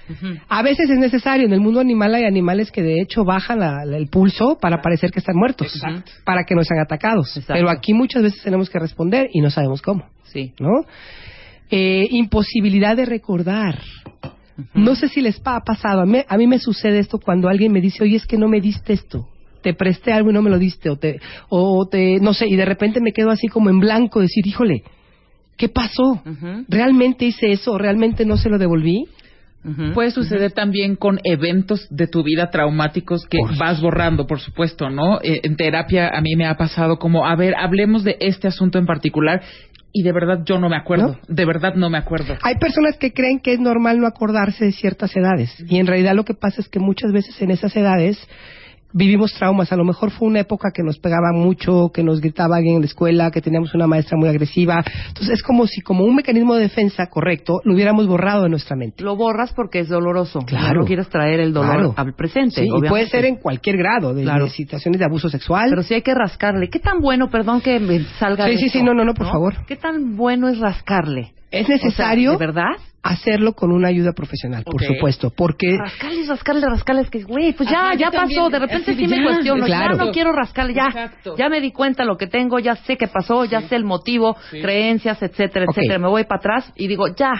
A 0.50 0.62
veces 0.62 0.90
es 0.90 0.98
necesario. 0.98 1.46
En 1.48 1.54
el 1.54 1.62
mundo 1.62 1.80
animal 1.80 2.14
hay 2.16 2.24
animales 2.26 2.72
que 2.72 2.82
de 2.82 3.02
hecho 3.02 3.24
bajan 3.26 3.60
la- 3.60 3.86
la- 3.86 3.98
el 3.98 4.08
pulso 4.08 4.58
para 4.62 4.82
parecer 4.82 5.12
que 5.12 5.20
están 5.20 5.36
muertos, 5.36 5.76
Exacto. 5.76 6.12
para 6.26 6.44
que 6.44 6.56
no 6.56 6.64
sean 6.64 6.80
atacados. 6.80 7.30
Exacto. 7.38 7.54
Pero 7.54 7.70
aquí 7.70 7.94
muchas 7.94 8.24
veces 8.24 8.42
tenemos 8.44 8.70
que 8.70 8.80
responder 8.80 9.30
y 9.34 9.42
no 9.42 9.50
sabemos 9.50 9.82
cómo, 9.82 10.06
Sí. 10.26 10.54
¿no? 10.60 10.86
Eh, 11.72 12.08
imposibilidad 12.12 12.96
de 12.96 13.06
recordar. 13.06 13.80
No 14.74 14.96
sé 14.96 15.10
si 15.10 15.22
les 15.22 15.42
ha 15.44 15.60
pasado. 15.62 16.02
A 16.02 16.06
mí, 16.06 16.20
a 16.28 16.38
mí 16.38 16.48
me 16.48 16.60
sucede 16.60 17.00
esto 17.00 17.20
cuando 17.20 17.50
alguien 17.50 17.72
me 17.74 17.82
dice, 17.82 18.04
oye, 18.04 18.16
es 18.16 18.26
que 18.26 18.38
no 18.38 18.48
me 18.48 18.62
diste 18.62 18.94
esto. 18.94 19.28
Te 19.62 19.74
presté 19.74 20.14
algo 20.14 20.30
y 20.30 20.34
no 20.34 20.42
me 20.44 20.50
lo 20.52 20.60
diste. 20.60 20.90
O 20.92 20.98
te, 20.98 21.20
o 21.50 21.88
te, 21.90 22.20
no 22.22 22.34
sé, 22.34 22.46
y 22.48 22.56
de 22.56 22.66
repente 22.66 23.02
me 23.02 23.12
quedo 23.12 23.32
así 23.32 23.48
como 23.48 23.70
en 23.72 23.80
blanco, 23.80 24.22
decir, 24.22 24.46
híjole, 24.46 24.84
¿qué 25.58 25.70
pasó? 25.70 26.22
¿Realmente 26.68 27.26
hice 27.26 27.52
eso 27.52 27.78
realmente 27.78 28.26
no 28.26 28.38
se 28.38 28.50
lo 28.50 28.58
devolví? 28.58 29.06
Puede 29.96 30.12
suceder 30.12 30.52
también 30.52 30.96
con 30.96 31.20
eventos 31.24 31.88
de 31.90 32.06
tu 32.06 32.24
vida 32.24 32.52
traumáticos 32.52 33.26
que 33.26 33.40
Por 33.40 33.58
vas 33.58 33.82
borrando, 33.82 34.28
por 34.28 34.40
supuesto, 34.40 34.92
¿no? 34.92 35.20
Eh, 35.24 35.42
en 35.44 35.56
terapia 35.56 36.10
a 36.10 36.22
mí 36.22 36.36
me 36.36 36.46
ha 36.46 36.56
pasado 36.56 37.00
como, 37.00 37.26
a 37.26 37.36
ver, 37.36 37.56
hablemos 37.58 38.04
de 38.04 38.16
este 38.20 38.48
asunto 38.48 38.78
en 38.78 38.86
particular 38.86 39.42
y 39.92 40.04
de 40.04 40.12
verdad 40.12 40.44
yo 40.46 40.60
no 40.60 40.70
me 40.70 40.76
acuerdo, 40.76 41.18
de 41.28 41.46
verdad 41.46 41.74
no 41.74 41.90
me 41.90 41.98
acuerdo. 41.98 42.36
Hay 42.44 42.56
personas 42.60 42.98
que 42.98 43.12
creen 43.12 43.40
que 43.40 43.54
es 43.54 43.60
normal 43.60 44.00
no 44.00 44.06
acordarse 44.06 44.66
de 44.66 44.72
ciertas 44.72 45.16
edades 45.16 45.56
y 45.68 45.78
en 45.78 45.88
realidad 45.88 46.14
lo 46.14 46.26
que 46.26 46.36
pasa 46.36 46.62
es 46.62 46.70
que 46.70 46.80
muchas 46.80 47.12
veces 47.12 47.42
en 47.42 47.50
esas 47.50 47.76
edades 47.76 48.20
vivimos 48.96 49.34
traumas. 49.34 49.72
A 49.72 49.76
lo 49.76 49.84
mejor 49.84 50.10
fue 50.12 50.28
una 50.30 50.40
época 50.40 50.70
que 50.74 50.82
nos 50.82 50.98
pegaba 50.98 51.34
mucho, 51.34 51.92
que 51.94 52.02
nos 52.02 52.22
gritaba 52.22 52.56
alguien 52.56 52.76
en 52.76 52.82
la 52.82 52.86
escuela, 52.88 53.30
que 53.30 53.42
teníamos 53.42 53.74
una 53.76 53.88
maestra 53.88 54.18
muy 54.18 54.30
agresiva. 54.30 54.84
Entonces 55.10 55.34
es 55.36 55.44
como 55.44 55.68
si 55.68 55.82
como 55.82 56.06
un 56.06 56.16
mecanismo 56.16 56.56
de 56.56 56.62
defensa 56.62 57.08
correcto 57.08 57.60
lo 57.66 57.74
hubiéramos 57.74 58.08
borrado 58.08 58.44
de 58.44 58.50
nuestra 58.50 58.76
mente. 58.78 59.04
Lo 59.04 59.16
borras 59.18 59.52
porque 59.54 59.80
es 59.80 59.90
doloroso. 59.90 60.40
Claro. 60.40 60.82
No 60.82 60.86
quieres 60.88 61.10
traer 61.10 61.42
el 61.42 61.54
dolor 61.54 61.74
Claro. 61.74 61.94
al 61.98 62.14
presente. 62.16 62.62
Sí, 62.64 62.68
y 62.74 62.88
puede 62.88 63.08
ser 63.08 63.26
en 63.26 63.36
cualquier 63.36 63.78
grado, 63.78 64.14
de, 64.14 64.24
Claro. 64.24 64.46
de 64.46 64.52
situaciones 64.52 64.98
de 65.00 65.06
abuso 65.06 65.28
sexual. 65.30 65.70
Pero 65.70 65.84
sí 65.84 65.94
hay 65.94 66.02
que 66.02 66.14
rascarle. 66.16 66.70
¿Qué 66.70 66.80
tan 66.80 67.02
bueno, 67.02 67.30
perdón 67.30 67.60
que 67.62 67.80
me 67.82 68.00
salga 68.18 68.46
Sí, 68.46 68.52
de 68.52 68.58
sí, 68.58 68.66
esto, 68.68 68.80
sí, 68.80 68.86
no, 68.86 68.94
no, 68.94 69.04
no, 69.04 69.14
por 69.14 69.28
favor. 69.28 69.66
¿Qué 69.68 69.76
tan 69.76 70.16
bueno 70.16 70.48
es 70.48 70.60
rascarle? 70.60 71.34
es 71.52 71.64
O 71.64 71.68
sea, 71.68 71.76
necesario 71.78 72.32
¿De 72.32 72.38
verdad? 72.38 72.72
Hacerlo 73.06 73.54
con 73.54 73.72
una 73.72 73.88
ayuda 73.90 74.14
profesional, 74.14 74.64
por 74.64 74.84
supuesto, 74.84 75.32
porque 75.36 75.78
Rascarle, 75.78 76.26
rascarle, 76.28 76.68
rascarle. 76.68 77.02
Es 77.04 77.10
que, 77.10 77.24
güey, 77.24 77.54
pues 77.54 77.70
ya, 77.70 77.88
Ajá, 77.90 77.96
ya 77.96 78.12
también, 78.12 78.40
pasó. 78.40 78.50
De 78.50 78.60
repente 78.60 78.96
sí 78.96 79.08
me 79.08 79.18
ya, 79.18 79.24
cuestiono. 79.24 79.66
claro. 79.66 79.98
Ya 79.98 80.06
no 80.06 80.12
quiero 80.12 80.32
rascarle, 80.32 80.74
ya. 80.74 80.88
Exacto. 80.88 81.36
Ya 81.38 81.48
me 81.50 81.62
di 81.62 81.72
cuenta 81.72 82.04
lo 82.04 82.18
que 82.18 82.28
tengo, 82.28 82.60
ya 82.60 82.76
sé 82.76 82.98
qué 82.98 83.08
pasó, 83.08 83.46
ya 83.46 83.62
sé 83.62 83.76
el 83.76 83.84
motivo, 83.86 84.36
Sí. 84.52 84.62
creencias, 84.62 85.22
etcétera, 85.22 85.66
etcétera. 85.70 86.00
Me 86.00 86.08
voy 86.08 86.24
para 86.24 86.40
atrás 86.40 86.74
y 86.76 86.88
digo, 86.88 87.08
ya. 87.16 87.32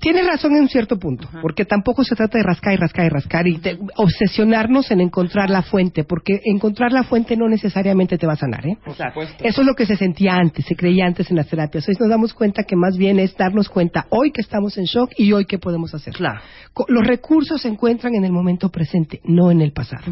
Tienes 0.00 0.26
razón 0.26 0.56
en 0.56 0.62
un 0.62 0.68
cierto 0.68 0.98
punto, 0.98 1.28
porque 1.42 1.66
tampoco 1.66 2.02
se 2.04 2.16
trata 2.16 2.38
de 2.38 2.42
rascar 2.44 2.72
y 2.72 2.76
rascar 2.78 3.04
y 3.06 3.08
rascar 3.10 3.46
y 3.46 3.58
te- 3.58 3.78
obsesionarnos 3.96 4.90
en 4.90 5.00
encontrar 5.02 5.50
la 5.50 5.62
fuente, 5.62 6.04
porque 6.04 6.40
encontrar 6.44 6.90
la 6.90 7.02
fuente 7.04 7.36
no 7.36 7.48
necesariamente 7.48 8.16
te 8.16 8.26
va 8.26 8.32
a 8.32 8.36
sanar, 8.36 8.66
¿eh? 8.66 8.78
Por 8.84 8.94
supuesto. 8.96 9.44
Eso 9.44 9.60
es 9.60 9.66
lo 9.66 9.74
que 9.74 9.86
se 9.86 9.96
sentía 9.96 10.34
antes, 10.36 10.64
se 10.64 10.74
creía 10.74 11.04
antes 11.06 11.30
en 11.30 11.36
las 11.36 11.48
terapias. 11.48 11.86
Hoy 11.88 11.96
nos 12.00 12.08
damos 12.08 12.32
cuenta 12.32 12.64
que 12.64 12.76
más 12.76 12.96
bien 12.96 13.18
es 13.20 13.36
darnos 13.36 13.68
cuenta 13.68 14.06
hoy 14.10 14.30
que 14.32 14.40
estamos 14.40 14.76
en 14.78 14.84
shock 14.84 15.10
y 15.16 15.32
hoy 15.32 15.44
qué 15.44 15.58
podemos 15.58 15.94
hacer. 15.94 16.14
Claro. 16.14 16.40
Los 16.88 17.06
recursos 17.06 17.62
se 17.62 17.68
encuentran 17.68 18.14
en 18.14 18.24
el 18.24 18.32
momento 18.32 18.68
presente, 18.70 19.20
no 19.24 19.50
en 19.50 19.60
el 19.60 19.72
pasado. 19.72 20.04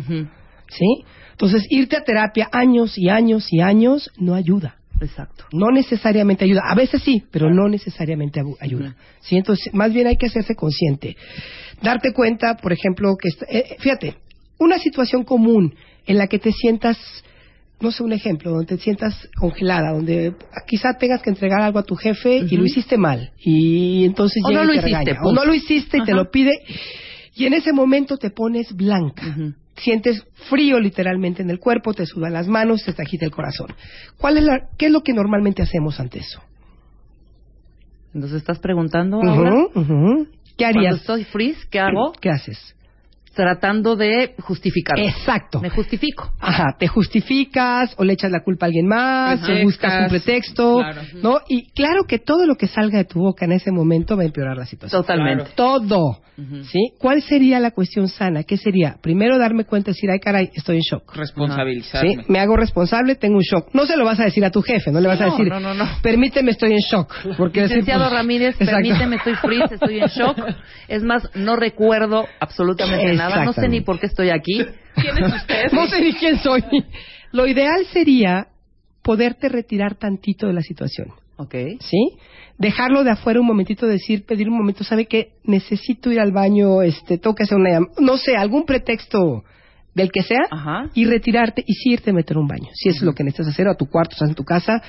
¿Sí? 0.69 1.05
Entonces, 1.33 1.67
irte 1.71 1.97
a 1.97 2.05
terapia 2.05 2.49
años 2.53 2.95
y 2.97 3.09
años 3.09 3.47
y 3.51 3.61
años 3.61 4.11
no 4.17 4.35
ayuda. 4.35 4.77
Exacto. 5.01 5.45
No 5.53 5.71
necesariamente 5.73 6.45
ayuda. 6.45 6.63
A 6.65 6.75
veces 6.75 7.03
sí, 7.03 7.25
pero 7.31 7.51
no 7.53 7.69
necesariamente 7.69 8.41
ayuda. 8.61 8.95
¿Sí? 9.21 9.37
Entonces, 9.37 9.73
más 9.75 9.93
bien 9.93 10.07
hay 10.07 10.17
que 10.17 10.27
hacerse 10.27 10.55
consciente. 10.55 11.17
Darte 11.83 12.13
cuenta, 12.13 12.57
por 12.57 12.73
ejemplo, 12.73 13.17
que... 13.17 13.29
eh, 13.49 13.77
fíjate, 13.81 14.17
una 14.59 14.79
situación 14.79 15.25
común 15.25 15.75
en 16.07 16.19
la 16.19 16.29
que 16.29 16.39
te 16.39 16.53
sientas, 16.53 16.97
no 17.83 17.91
sé, 17.91 18.03
un 18.03 18.13
ejemplo, 18.13 18.53
donde 18.53 18.67
te 18.67 18.79
sientas 18.79 19.29
congelada, 19.37 19.93
donde 19.93 20.35
quizá 20.67 20.95
tengas 20.99 21.21
que 21.21 21.31
entregar 21.31 21.61
algo 21.61 21.79
a 21.79 21.83
tu 21.83 21.97
jefe 21.97 22.39
y 22.49 22.57
lo 22.57 22.65
hiciste 22.65 22.97
mal. 22.97 23.33
Y 23.39 24.05
entonces 24.05 24.43
O 24.45 24.49
llega 24.49 24.65
no 24.65 24.73
y 24.73 24.77
lo 24.77 24.83
te 24.83 24.89
hiciste, 24.89 25.05
regaña. 25.05 25.21
O 25.25 25.33
no 25.33 25.45
lo 25.45 25.53
hiciste 25.53 25.99
y 25.99 26.05
te 26.05 26.15
lo 26.15 26.31
pide. 26.31 26.53
Y 27.35 27.47
en 27.47 27.55
ese 27.55 27.73
momento 27.73 28.17
te 28.17 28.31
pones 28.31 28.75
blanca. 28.75 29.37
Sientes 29.77 30.25
frío 30.49 30.79
literalmente 30.79 31.43
en 31.43 31.51
el 31.51 31.59
cuerpo, 31.59 31.93
te 31.93 32.07
sudan 32.07 32.35
las 32.35 32.47
manos, 32.47 32.85
te 32.85 33.03
agita 33.03 33.25
el 33.25 33.33
corazón. 33.33 33.69
¿Cuál 34.17 34.39
es 34.39 34.45
la, 34.45 34.69
¿Qué 34.79 34.87
es 34.87 34.93
lo 34.93 35.01
que 35.01 35.13
normalmente 35.13 35.63
hacemos 35.63 35.99
ante 35.99 36.21
eso? 36.21 36.41
Entonces 38.15 38.39
estás 38.39 38.59
preguntando 38.59 39.21
ahora. 39.23 39.51
¿Qué 39.75 40.65
Cuando 40.65 40.79
harías? 40.79 40.97
estoy 40.97 41.25
freeze, 41.25 41.67
¿qué 41.71 41.81
hago? 41.81 42.13
¿Qué 42.21 42.29
haces? 42.29 42.77
Tratando 43.35 43.97
de 43.97 44.35
justificar. 44.41 44.99
Exacto. 44.99 45.61
Me 45.61 45.71
justifico. 45.71 46.33
Ajá, 46.39 46.77
te 46.79 46.87
justificas 46.87 47.95
o 47.97 48.05
le 48.05 48.13
echas 48.13 48.31
la 48.31 48.41
culpa 48.41 48.67
a 48.67 48.69
alguien 48.69 48.87
más, 48.87 49.49
o 49.49 49.63
buscas 49.63 50.03
un 50.03 50.09
pretexto, 50.09 50.79
claro. 50.79 51.03
¿no? 51.23 51.41
Y 51.49 51.71
claro 51.73 52.05
que 52.05 52.19
todo 52.19 52.47
lo 52.47 52.57
que 52.57 52.67
salga 52.67 52.99
de 52.99 53.05
tu 53.05 53.21
boca 53.21 53.45
en 53.45 53.53
ese 53.53 53.71
momento 53.71 54.17
va 54.17 54.23
a 54.23 54.27
empeorar 54.27 54.57
la 54.57 54.67
situación. 54.67 55.03
Totalmente. 55.03 55.51
Todo. 55.55 56.22
¿Sí? 56.37 56.93
¿Cuál 56.99 57.23
sería 57.23 57.61
la 57.61 57.73
cuestión 57.73 58.09
sana? 58.09 58.43
¿Qué 58.43 58.57
sería? 58.57 58.97
Primero 59.03 59.39
darme 59.39 59.65
cuenta 59.65 59.91
y 59.91 59.95
decir, 59.95 60.11
ay 60.11 60.19
caray, 60.19 60.51
estoy 60.55 60.77
en 60.77 60.83
shock. 60.83 61.15
Responsabilizarme. 61.15 62.11
¿Sí? 62.11 62.21
Me 62.29 62.39
hago 62.39 62.57
responsable, 62.57 63.17
tengo 63.17 63.37
un 63.37 63.43
shock. 63.43 63.69
No 63.75 63.85
se 63.85 63.97
lo 63.97 64.05
vas 64.05 64.19
a 64.19 64.25
decir 64.25 64.45
a 64.45 64.51
tu 64.51 64.63
jefe, 64.63 64.91
no 64.91 65.01
le 65.01 65.09
vas 65.09 65.21
a 65.21 65.27
decir, 65.27 65.49
no, 65.49 65.61
no, 65.61 65.75
no. 65.75 65.85
permíteme, 66.03 66.53
estoy 66.53 66.73
en 66.73 66.79
shock. 66.79 67.15
Porque 67.37 67.63
Licenciado 67.63 68.05
pues, 68.05 68.13
Ramírez, 68.13 68.61
exacto. 68.61 68.73
permíteme, 68.73 69.17
estoy 69.17 69.35
freeze, 69.35 69.75
estoy 69.75 69.99
en 69.99 70.09
shock. 70.09 70.39
Es 70.89 71.03
más, 71.03 71.29
no 71.35 71.57
recuerdo 71.57 72.27
absolutamente 72.41 73.15
nada. 73.15 73.45
No 73.45 73.53
sé 73.53 73.69
ni 73.69 73.81
por 73.81 73.99
qué 73.99 74.07
estoy 74.07 74.31
aquí. 74.31 74.65
¿Quién 74.95 75.19
es 75.19 75.35
usted? 75.37 75.73
No 75.73 75.87
sé 75.87 76.01
ni 76.01 76.13
quién 76.13 76.39
soy. 76.39 76.63
Lo 77.31 77.47
ideal 77.47 77.87
sería 77.93 78.49
poderte 79.03 79.49
retirar 79.49 79.95
tantito 79.95 80.47
de 80.47 80.53
la 80.53 80.63
situación. 80.63 81.09
Ok. 81.37 81.55
¿Sí? 81.81 82.17
Dejarlo 82.59 83.05
de 83.05 83.11
afuera 83.11 83.41
un 83.41 83.47
momentito, 83.47 83.87
decir, 83.87 84.25
pedir 84.25 84.49
un 84.49 84.57
momento, 84.57 84.85
¿sabe 84.85 85.07
qué? 85.07 85.33
Necesito 85.45 86.13
ir 86.13 86.21
al 86.21 86.33
baño, 86.33 86.83
este, 86.83 87.19
tengo 87.19 87.35
que 87.35 87.45
hacer 87.45 87.59
una 87.59 87.81
no 87.99 88.17
sé, 88.17 88.37
algún 88.37 88.65
pretexto 88.65 89.43
del 89.95 90.11
que 90.11 90.23
sea, 90.23 90.43
Ajá. 90.51 90.91
y 90.95 91.05
retirarte 91.05 91.63
y 91.67 91.75
sí 91.75 91.91
irte 91.93 92.11
a 92.11 92.15
meter 92.15 92.39
un 92.39 92.47
baño. 92.47 92.69
Si 92.75 92.89
es 92.89 93.03
lo 93.03 93.15
que 93.15 93.25
necesitas 93.25 93.49
hacer, 93.49 93.69
a 93.69 93.75
tu 93.75 93.87
cuarto, 93.87 94.13
estás 94.13 94.29
en 94.29 94.35
tu 94.35 94.45
casa. 94.45 94.83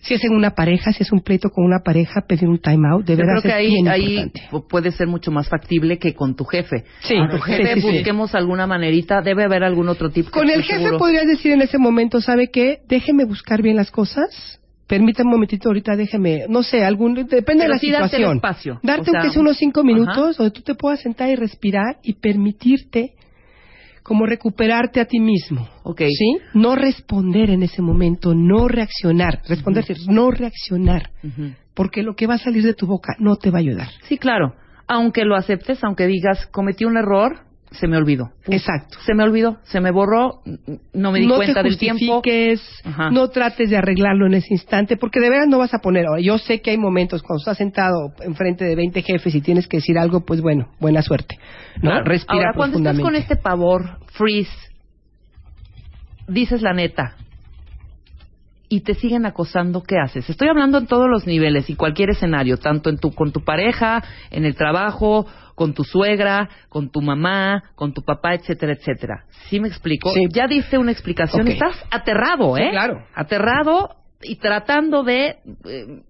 Si 0.00 0.14
es 0.14 0.24
en 0.24 0.32
una 0.32 0.50
pareja, 0.50 0.92
si 0.92 1.02
es 1.02 1.10
un 1.10 1.20
pleito 1.20 1.50
con 1.50 1.64
una 1.64 1.80
pareja, 1.80 2.20
pedir 2.20 2.48
un 2.48 2.58
time 2.60 2.88
out, 2.88 3.04
de 3.04 3.14
Yo 3.14 3.18
verdad 3.18 3.40
creo 3.40 3.42
que 3.42 3.48
es 3.48 3.54
ahí, 3.54 3.66
bien 3.68 3.88
ahí 3.88 4.32
puede 4.70 4.92
ser 4.92 5.08
mucho 5.08 5.32
más 5.32 5.48
factible 5.48 5.98
que 5.98 6.14
con 6.14 6.36
tu 6.36 6.44
jefe. 6.44 6.84
Sí, 7.00 7.16
Con 7.16 7.30
tu 7.30 7.38
jefe 7.38 7.74
sí, 7.74 7.80
sí. 7.80 7.90
busquemos 7.90 8.34
alguna 8.36 8.66
manerita, 8.68 9.22
debe 9.22 9.44
haber 9.44 9.64
algún 9.64 9.88
otro 9.88 10.10
tipo. 10.10 10.30
Con 10.30 10.48
el 10.50 10.62
jefe 10.62 10.92
podrías 10.96 11.26
decir 11.26 11.52
en 11.52 11.62
ese 11.62 11.78
momento, 11.78 12.20
¿sabe 12.20 12.48
qué? 12.52 12.78
Déjeme 12.88 13.24
buscar 13.24 13.60
bien 13.60 13.76
las 13.76 13.90
cosas. 13.90 14.60
Permítame 14.88 15.26
un 15.28 15.32
momentito 15.34 15.68
ahorita, 15.68 15.94
déjeme, 15.96 16.46
no 16.48 16.62
sé, 16.62 16.82
algún, 16.82 17.14
depende 17.14 17.64
de 17.64 17.68
la 17.68 17.78
sí 17.78 17.90
darte 17.90 18.16
el 18.16 18.22
situación. 18.22 18.36
espacio. 18.36 18.80
Darte 18.82 19.02
O 19.02 19.04
sea, 19.04 19.20
aunque 19.20 19.32
sea 19.34 19.42
unos 19.42 19.56
cinco 19.58 19.80
ajá. 19.80 19.86
minutos, 19.86 20.36
donde 20.38 20.50
tú 20.50 20.62
te 20.62 20.74
puedas 20.74 21.00
sentar 21.00 21.28
y 21.28 21.36
respirar 21.36 21.98
y 22.02 22.14
permitirte 22.14 23.12
como 24.02 24.24
recuperarte 24.24 25.00
a 25.00 25.04
ti 25.04 25.20
mismo. 25.20 25.68
Ok. 25.82 26.00
¿Sí? 26.08 26.38
No 26.54 26.74
responder 26.74 27.50
en 27.50 27.62
ese 27.62 27.82
momento, 27.82 28.34
no 28.34 28.66
reaccionar. 28.66 29.42
Responder, 29.46 29.84
no 30.08 30.30
reaccionar. 30.30 31.10
Porque 31.74 32.02
lo 32.02 32.16
que 32.16 32.26
va 32.26 32.34
a 32.34 32.38
salir 32.38 32.62
de 32.64 32.72
tu 32.72 32.86
boca 32.86 33.14
no 33.18 33.36
te 33.36 33.50
va 33.50 33.58
a 33.58 33.60
ayudar. 33.60 33.88
Sí, 34.08 34.16
claro. 34.16 34.54
Aunque 34.86 35.26
lo 35.26 35.36
aceptes, 35.36 35.84
aunque 35.84 36.06
digas, 36.06 36.46
cometí 36.46 36.86
un 36.86 36.96
error, 36.96 37.40
se 37.70 37.86
me 37.86 37.96
olvidó. 37.96 38.30
Exacto. 38.46 38.98
Se 39.04 39.14
me 39.14 39.22
olvidó, 39.22 39.58
se 39.64 39.80
me 39.80 39.90
borró, 39.90 40.40
no 40.92 41.12
me 41.12 41.20
di 41.20 41.26
no 41.26 41.36
cuenta 41.36 41.62
te 41.62 41.68
del 41.68 41.78
tiempo. 41.78 42.22
Ajá. 42.84 43.10
no 43.10 43.28
trates 43.28 43.70
de 43.70 43.76
arreglarlo 43.76 44.26
en 44.26 44.34
ese 44.34 44.48
instante, 44.50 44.96
porque 44.96 45.20
de 45.20 45.30
veras 45.30 45.48
no 45.48 45.58
vas 45.58 45.74
a 45.74 45.78
poner. 45.78 46.06
Ahora, 46.06 46.20
yo 46.20 46.38
sé 46.38 46.60
que 46.60 46.70
hay 46.70 46.78
momentos 46.78 47.22
cuando 47.22 47.40
estás 47.40 47.58
sentado 47.58 48.12
enfrente 48.20 48.64
de 48.64 48.74
20 48.74 49.02
jefes 49.02 49.34
y 49.34 49.40
tienes 49.40 49.68
que 49.68 49.78
decir 49.78 49.98
algo, 49.98 50.24
pues 50.24 50.40
bueno, 50.40 50.68
buena 50.80 51.02
suerte. 51.02 51.38
¿no? 51.76 51.90
Claro. 51.90 52.04
Respira 52.04 52.38
Ahora, 52.38 52.52
cuando 52.54 52.78
estás 52.78 52.98
con 52.98 53.14
este 53.14 53.36
pavor, 53.36 53.98
freeze, 54.12 54.50
dices 56.26 56.62
la 56.62 56.72
neta 56.72 57.16
y 58.68 58.80
te 58.80 58.94
siguen 58.94 59.26
acosando, 59.26 59.82
¿qué 59.82 59.96
haces? 59.98 60.28
Estoy 60.28 60.48
hablando 60.48 60.78
en 60.78 60.86
todos 60.86 61.08
los 61.08 61.26
niveles 61.26 61.70
y 61.70 61.74
cualquier 61.74 62.10
escenario, 62.10 62.58
tanto 62.58 62.90
en 62.90 62.98
tu, 62.98 63.14
con 63.14 63.32
tu 63.32 63.42
pareja, 63.42 64.02
en 64.30 64.44
el 64.44 64.54
trabajo, 64.54 65.26
con 65.58 65.74
tu 65.74 65.82
suegra, 65.84 66.48
con 66.70 66.88
tu 66.90 67.02
mamá, 67.02 67.64
con 67.74 67.92
tu 67.92 68.02
papá, 68.02 68.34
etcétera, 68.34 68.72
etcétera. 68.72 69.24
¿Sí 69.50 69.58
me 69.60 69.66
explico? 69.68 70.10
Sí. 70.14 70.20
Ya 70.30 70.46
diste 70.46 70.78
una 70.78 70.92
explicación. 70.92 71.48
Estás 71.48 71.84
aterrado, 71.90 72.54
Sí, 72.56 72.62
¿eh? 72.62 72.70
claro. 72.70 73.04
Aterrado 73.14 73.90
y 74.22 74.36
tratando 74.36 75.02
de... 75.02 75.36
eh, 75.66 76.02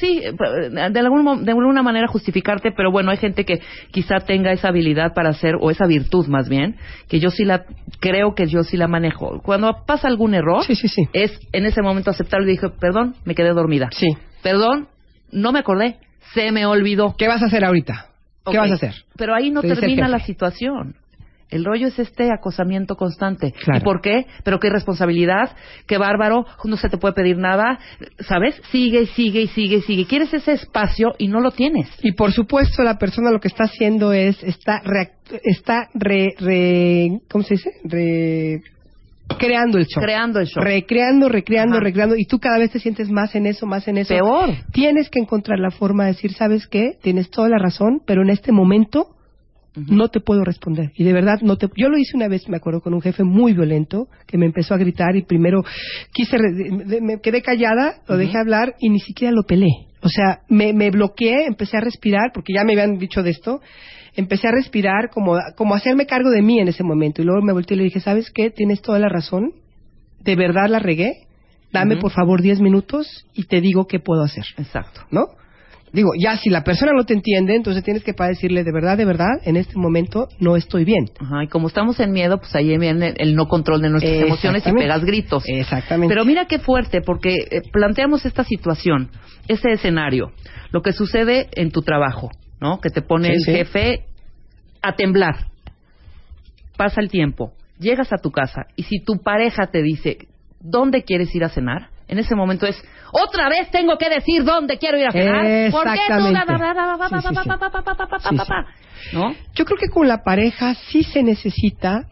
Sí, 0.00 0.20
de, 0.22 1.00
algún 1.00 1.44
de 1.44 1.50
alguna 1.52 1.82
manera 1.82 2.06
justificarte, 2.08 2.72
pero 2.74 2.90
bueno, 2.90 3.10
hay 3.10 3.18
gente 3.18 3.44
que 3.44 3.60
quizá 3.90 4.20
tenga 4.20 4.50
esa 4.50 4.68
habilidad 4.68 5.12
para 5.12 5.28
hacer, 5.28 5.52
o 5.60 5.70
esa 5.70 5.86
virtud 5.86 6.26
más 6.28 6.48
bien, 6.48 6.76
que 7.10 7.20
yo 7.20 7.28
sí 7.28 7.44
la, 7.44 7.66
creo 8.00 8.34
que 8.34 8.46
yo 8.46 8.62
sí 8.62 8.78
la 8.78 8.88
manejo. 8.88 9.38
Cuando 9.42 9.84
pasa 9.86 10.08
algún 10.08 10.32
error, 10.32 10.64
Sí, 10.64 10.76
sí, 10.76 10.88
sí. 10.88 11.02
es 11.12 11.38
en 11.52 11.66
ese 11.66 11.82
momento 11.82 12.10
aceptarlo 12.10 12.46
y 12.48 12.52
dije, 12.52 12.70
perdón, 12.80 13.16
me 13.26 13.34
quedé 13.34 13.50
dormida. 13.50 13.90
Sí. 13.92 14.08
Perdón, 14.42 14.88
no 15.30 15.52
me 15.52 15.58
acordé, 15.58 15.96
se 16.32 16.52
me 16.52 16.64
olvidó. 16.64 17.14
¿Qué 17.18 17.28
vas 17.28 17.42
a 17.42 17.46
hacer 17.46 17.62
ahorita? 17.62 18.06
¿Qué 18.52 18.58
vas 18.58 18.70
a 18.70 18.74
hacer? 18.74 18.94
Pero 19.16 19.34
ahí 19.34 19.50
no 19.50 19.62
termina 19.62 20.08
la 20.08 20.20
situación. 20.20 20.96
El 21.48 21.64
rollo 21.64 21.86
es 21.86 21.98
este 22.00 22.32
acosamiento 22.32 22.96
constante. 22.96 23.52
Claro. 23.52 23.78
¿Y 23.78 23.84
por 23.84 24.00
qué? 24.00 24.26
Pero 24.42 24.58
qué 24.58 24.68
responsabilidad, 24.68 25.54
qué 25.86 25.96
bárbaro, 25.96 26.44
no 26.64 26.76
se 26.76 26.88
te 26.88 26.98
puede 26.98 27.14
pedir 27.14 27.36
nada, 27.38 27.78
¿sabes? 28.18 28.60
Sigue 28.72 29.02
y 29.02 29.06
sigue 29.06 29.42
y 29.42 29.46
sigue 29.48 29.76
y 29.76 29.82
sigue. 29.82 30.06
Quieres 30.06 30.34
ese 30.34 30.52
espacio 30.54 31.12
y 31.18 31.28
no 31.28 31.38
lo 31.40 31.52
tienes. 31.52 31.88
Y 32.02 32.12
por 32.12 32.32
supuesto 32.32 32.82
la 32.82 32.98
persona 32.98 33.30
lo 33.30 33.38
que 33.38 33.46
está 33.46 33.64
haciendo 33.64 34.12
es, 34.12 34.42
está, 34.42 34.82
react- 34.82 35.40
está 35.44 35.88
re, 35.94 36.30
re- 36.40 37.20
¿cómo 37.30 37.44
se 37.44 37.54
dice? 37.54 37.70
Re, 37.84 38.62
creando 39.38 39.78
el 39.78 39.86
show. 39.86 40.02
Creando 40.02 40.40
el 40.40 40.46
show. 40.46 40.62
Recreando, 40.62 41.28
recreando, 41.28 41.76
Ajá. 41.76 41.84
recreando. 41.84 42.16
Y 42.16 42.24
tú 42.26 42.38
cada 42.38 42.58
vez 42.58 42.70
te 42.70 42.78
sientes 42.80 43.10
más 43.10 43.34
en 43.34 43.46
eso, 43.46 43.66
más 43.66 43.86
en 43.88 43.98
eso. 43.98 44.14
Peor. 44.14 44.50
Tienes 44.72 45.08
que 45.10 45.18
encontrar 45.18 45.58
la 45.58 45.70
forma 45.70 46.04
de 46.04 46.12
decir, 46.12 46.32
¿sabes 46.32 46.66
qué? 46.66 46.92
Tienes 47.02 47.30
toda 47.30 47.48
la 47.48 47.58
razón, 47.58 48.00
pero 48.06 48.22
en 48.22 48.30
este 48.30 48.52
momento 48.52 49.08
no 49.76 50.08
te 50.08 50.20
puedo 50.20 50.42
responder. 50.42 50.90
Y 50.94 51.04
de 51.04 51.12
verdad, 51.12 51.40
no 51.42 51.56
te... 51.58 51.68
Yo 51.76 51.90
lo 51.90 51.98
hice 51.98 52.16
una 52.16 52.28
vez, 52.28 52.48
me 52.48 52.56
acuerdo, 52.56 52.80
con 52.80 52.94
un 52.94 53.02
jefe 53.02 53.24
muy 53.24 53.52
violento 53.52 54.08
que 54.26 54.38
me 54.38 54.46
empezó 54.46 54.72
a 54.72 54.78
gritar 54.78 55.16
y 55.16 55.22
primero 55.22 55.62
quise... 56.14 56.38
re- 56.38 57.00
Me 57.02 57.20
quedé 57.20 57.42
callada, 57.42 57.96
lo 58.08 58.16
dejé 58.16 58.38
hablar 58.38 58.74
y 58.80 58.88
ni 58.88 59.00
siquiera 59.00 59.32
lo 59.34 59.42
pelé. 59.42 59.68
O 60.00 60.08
sea, 60.08 60.40
me, 60.48 60.72
me 60.72 60.90
bloqueé, 60.90 61.44
empecé 61.46 61.76
a 61.76 61.80
respirar, 61.80 62.30
porque 62.32 62.54
ya 62.54 62.64
me 62.64 62.72
habían 62.72 62.96
dicho 62.98 63.22
de 63.22 63.30
esto. 63.30 63.60
Empecé 64.16 64.48
a 64.48 64.52
respirar, 64.52 65.10
como, 65.10 65.38
como 65.56 65.74
hacerme 65.74 66.06
cargo 66.06 66.30
de 66.30 66.42
mí 66.42 66.58
en 66.58 66.68
ese 66.68 66.82
momento. 66.82 67.22
Y 67.22 67.24
luego 67.24 67.42
me 67.42 67.52
volteé 67.52 67.76
y 67.76 67.78
le 67.78 67.84
dije, 67.84 68.00
¿sabes 68.00 68.30
qué? 68.30 68.50
Tienes 68.50 68.82
toda 68.82 68.98
la 68.98 69.08
razón. 69.08 69.52
De 70.20 70.36
verdad 70.36 70.68
la 70.68 70.78
regué. 70.78 71.26
Dame, 71.72 71.98
por 71.98 72.10
favor, 72.10 72.40
10 72.40 72.60
minutos 72.60 73.26
y 73.34 73.44
te 73.44 73.60
digo 73.60 73.86
qué 73.86 74.00
puedo 74.00 74.22
hacer. 74.22 74.44
Exacto. 74.56 75.02
¿no? 75.10 75.26
Digo, 75.92 76.10
ya 76.18 76.36
si 76.36 76.50
la 76.50 76.62
persona 76.64 76.92
no 76.94 77.04
te 77.04 77.14
entiende, 77.14 77.54
entonces 77.54 77.82
tienes 77.84 78.02
que 78.02 78.12
para 78.12 78.30
decirle 78.30 78.64
de 78.64 78.72
verdad, 78.72 78.96
de 78.96 79.04
verdad, 79.04 79.40
en 79.44 79.56
este 79.56 79.78
momento 79.78 80.28
no 80.40 80.56
estoy 80.56 80.84
bien. 80.84 81.10
Ajá, 81.18 81.44
y 81.44 81.48
como 81.48 81.68
estamos 81.68 81.98
en 82.00 82.12
miedo, 82.12 82.38
pues 82.38 82.54
ahí 82.54 82.76
viene 82.76 83.14
el 83.16 83.34
no 83.34 83.46
control 83.46 83.80
de 83.80 83.90
nuestras 83.90 84.14
emociones 84.14 84.66
y 84.66 84.72
pegas 84.72 85.04
gritos. 85.04 85.44
Exactamente. 85.46 86.12
Pero 86.12 86.24
mira 86.24 86.46
qué 86.46 86.58
fuerte, 86.58 87.00
porque 87.00 87.34
eh, 87.50 87.62
planteamos 87.72 88.26
esta 88.26 88.44
situación, 88.44 89.10
ese 89.48 89.72
escenario, 89.72 90.32
lo 90.70 90.82
que 90.82 90.92
sucede 90.92 91.48
en 91.52 91.70
tu 91.70 91.82
trabajo, 91.82 92.30
¿no? 92.60 92.80
Que 92.80 92.90
te 92.90 93.02
pone 93.02 93.28
Sí, 93.28 93.34
el 93.34 93.40
sí. 93.40 93.52
jefe 93.52 94.04
a 94.82 94.92
temblar. 94.94 95.46
Pasa 96.76 97.00
el 97.00 97.08
tiempo, 97.10 97.52
llegas 97.78 98.12
a 98.12 98.18
tu 98.18 98.30
casa 98.30 98.66
y 98.76 98.82
si 98.84 99.00
tu 99.02 99.22
pareja 99.22 99.68
te 99.68 99.82
dice, 99.82 100.28
¿dónde 100.60 101.02
quieres 101.04 101.34
ir 101.34 101.44
a 101.44 101.48
cenar? 101.48 101.88
En 102.08 102.18
ese 102.18 102.34
momento 102.36 102.66
es, 102.66 102.76
otra 103.12 103.48
vez 103.48 103.70
tengo 103.70 103.98
que 103.98 104.08
decir 104.08 104.44
dónde 104.44 104.78
quiero 104.78 104.98
ir 104.98 105.06
a 105.06 105.12
cenar. 105.12 105.70
¿Por 105.72 105.84
qué 105.94 106.00
tú? 106.18 106.32
¿No? 109.12 109.34
Yo 109.54 109.64
creo 109.64 109.78
que 109.78 109.88
con 109.88 110.06
la 110.06 110.22
pareja 110.22 110.74
sí 110.74 111.02
se 111.02 111.22
necesita 111.22 112.06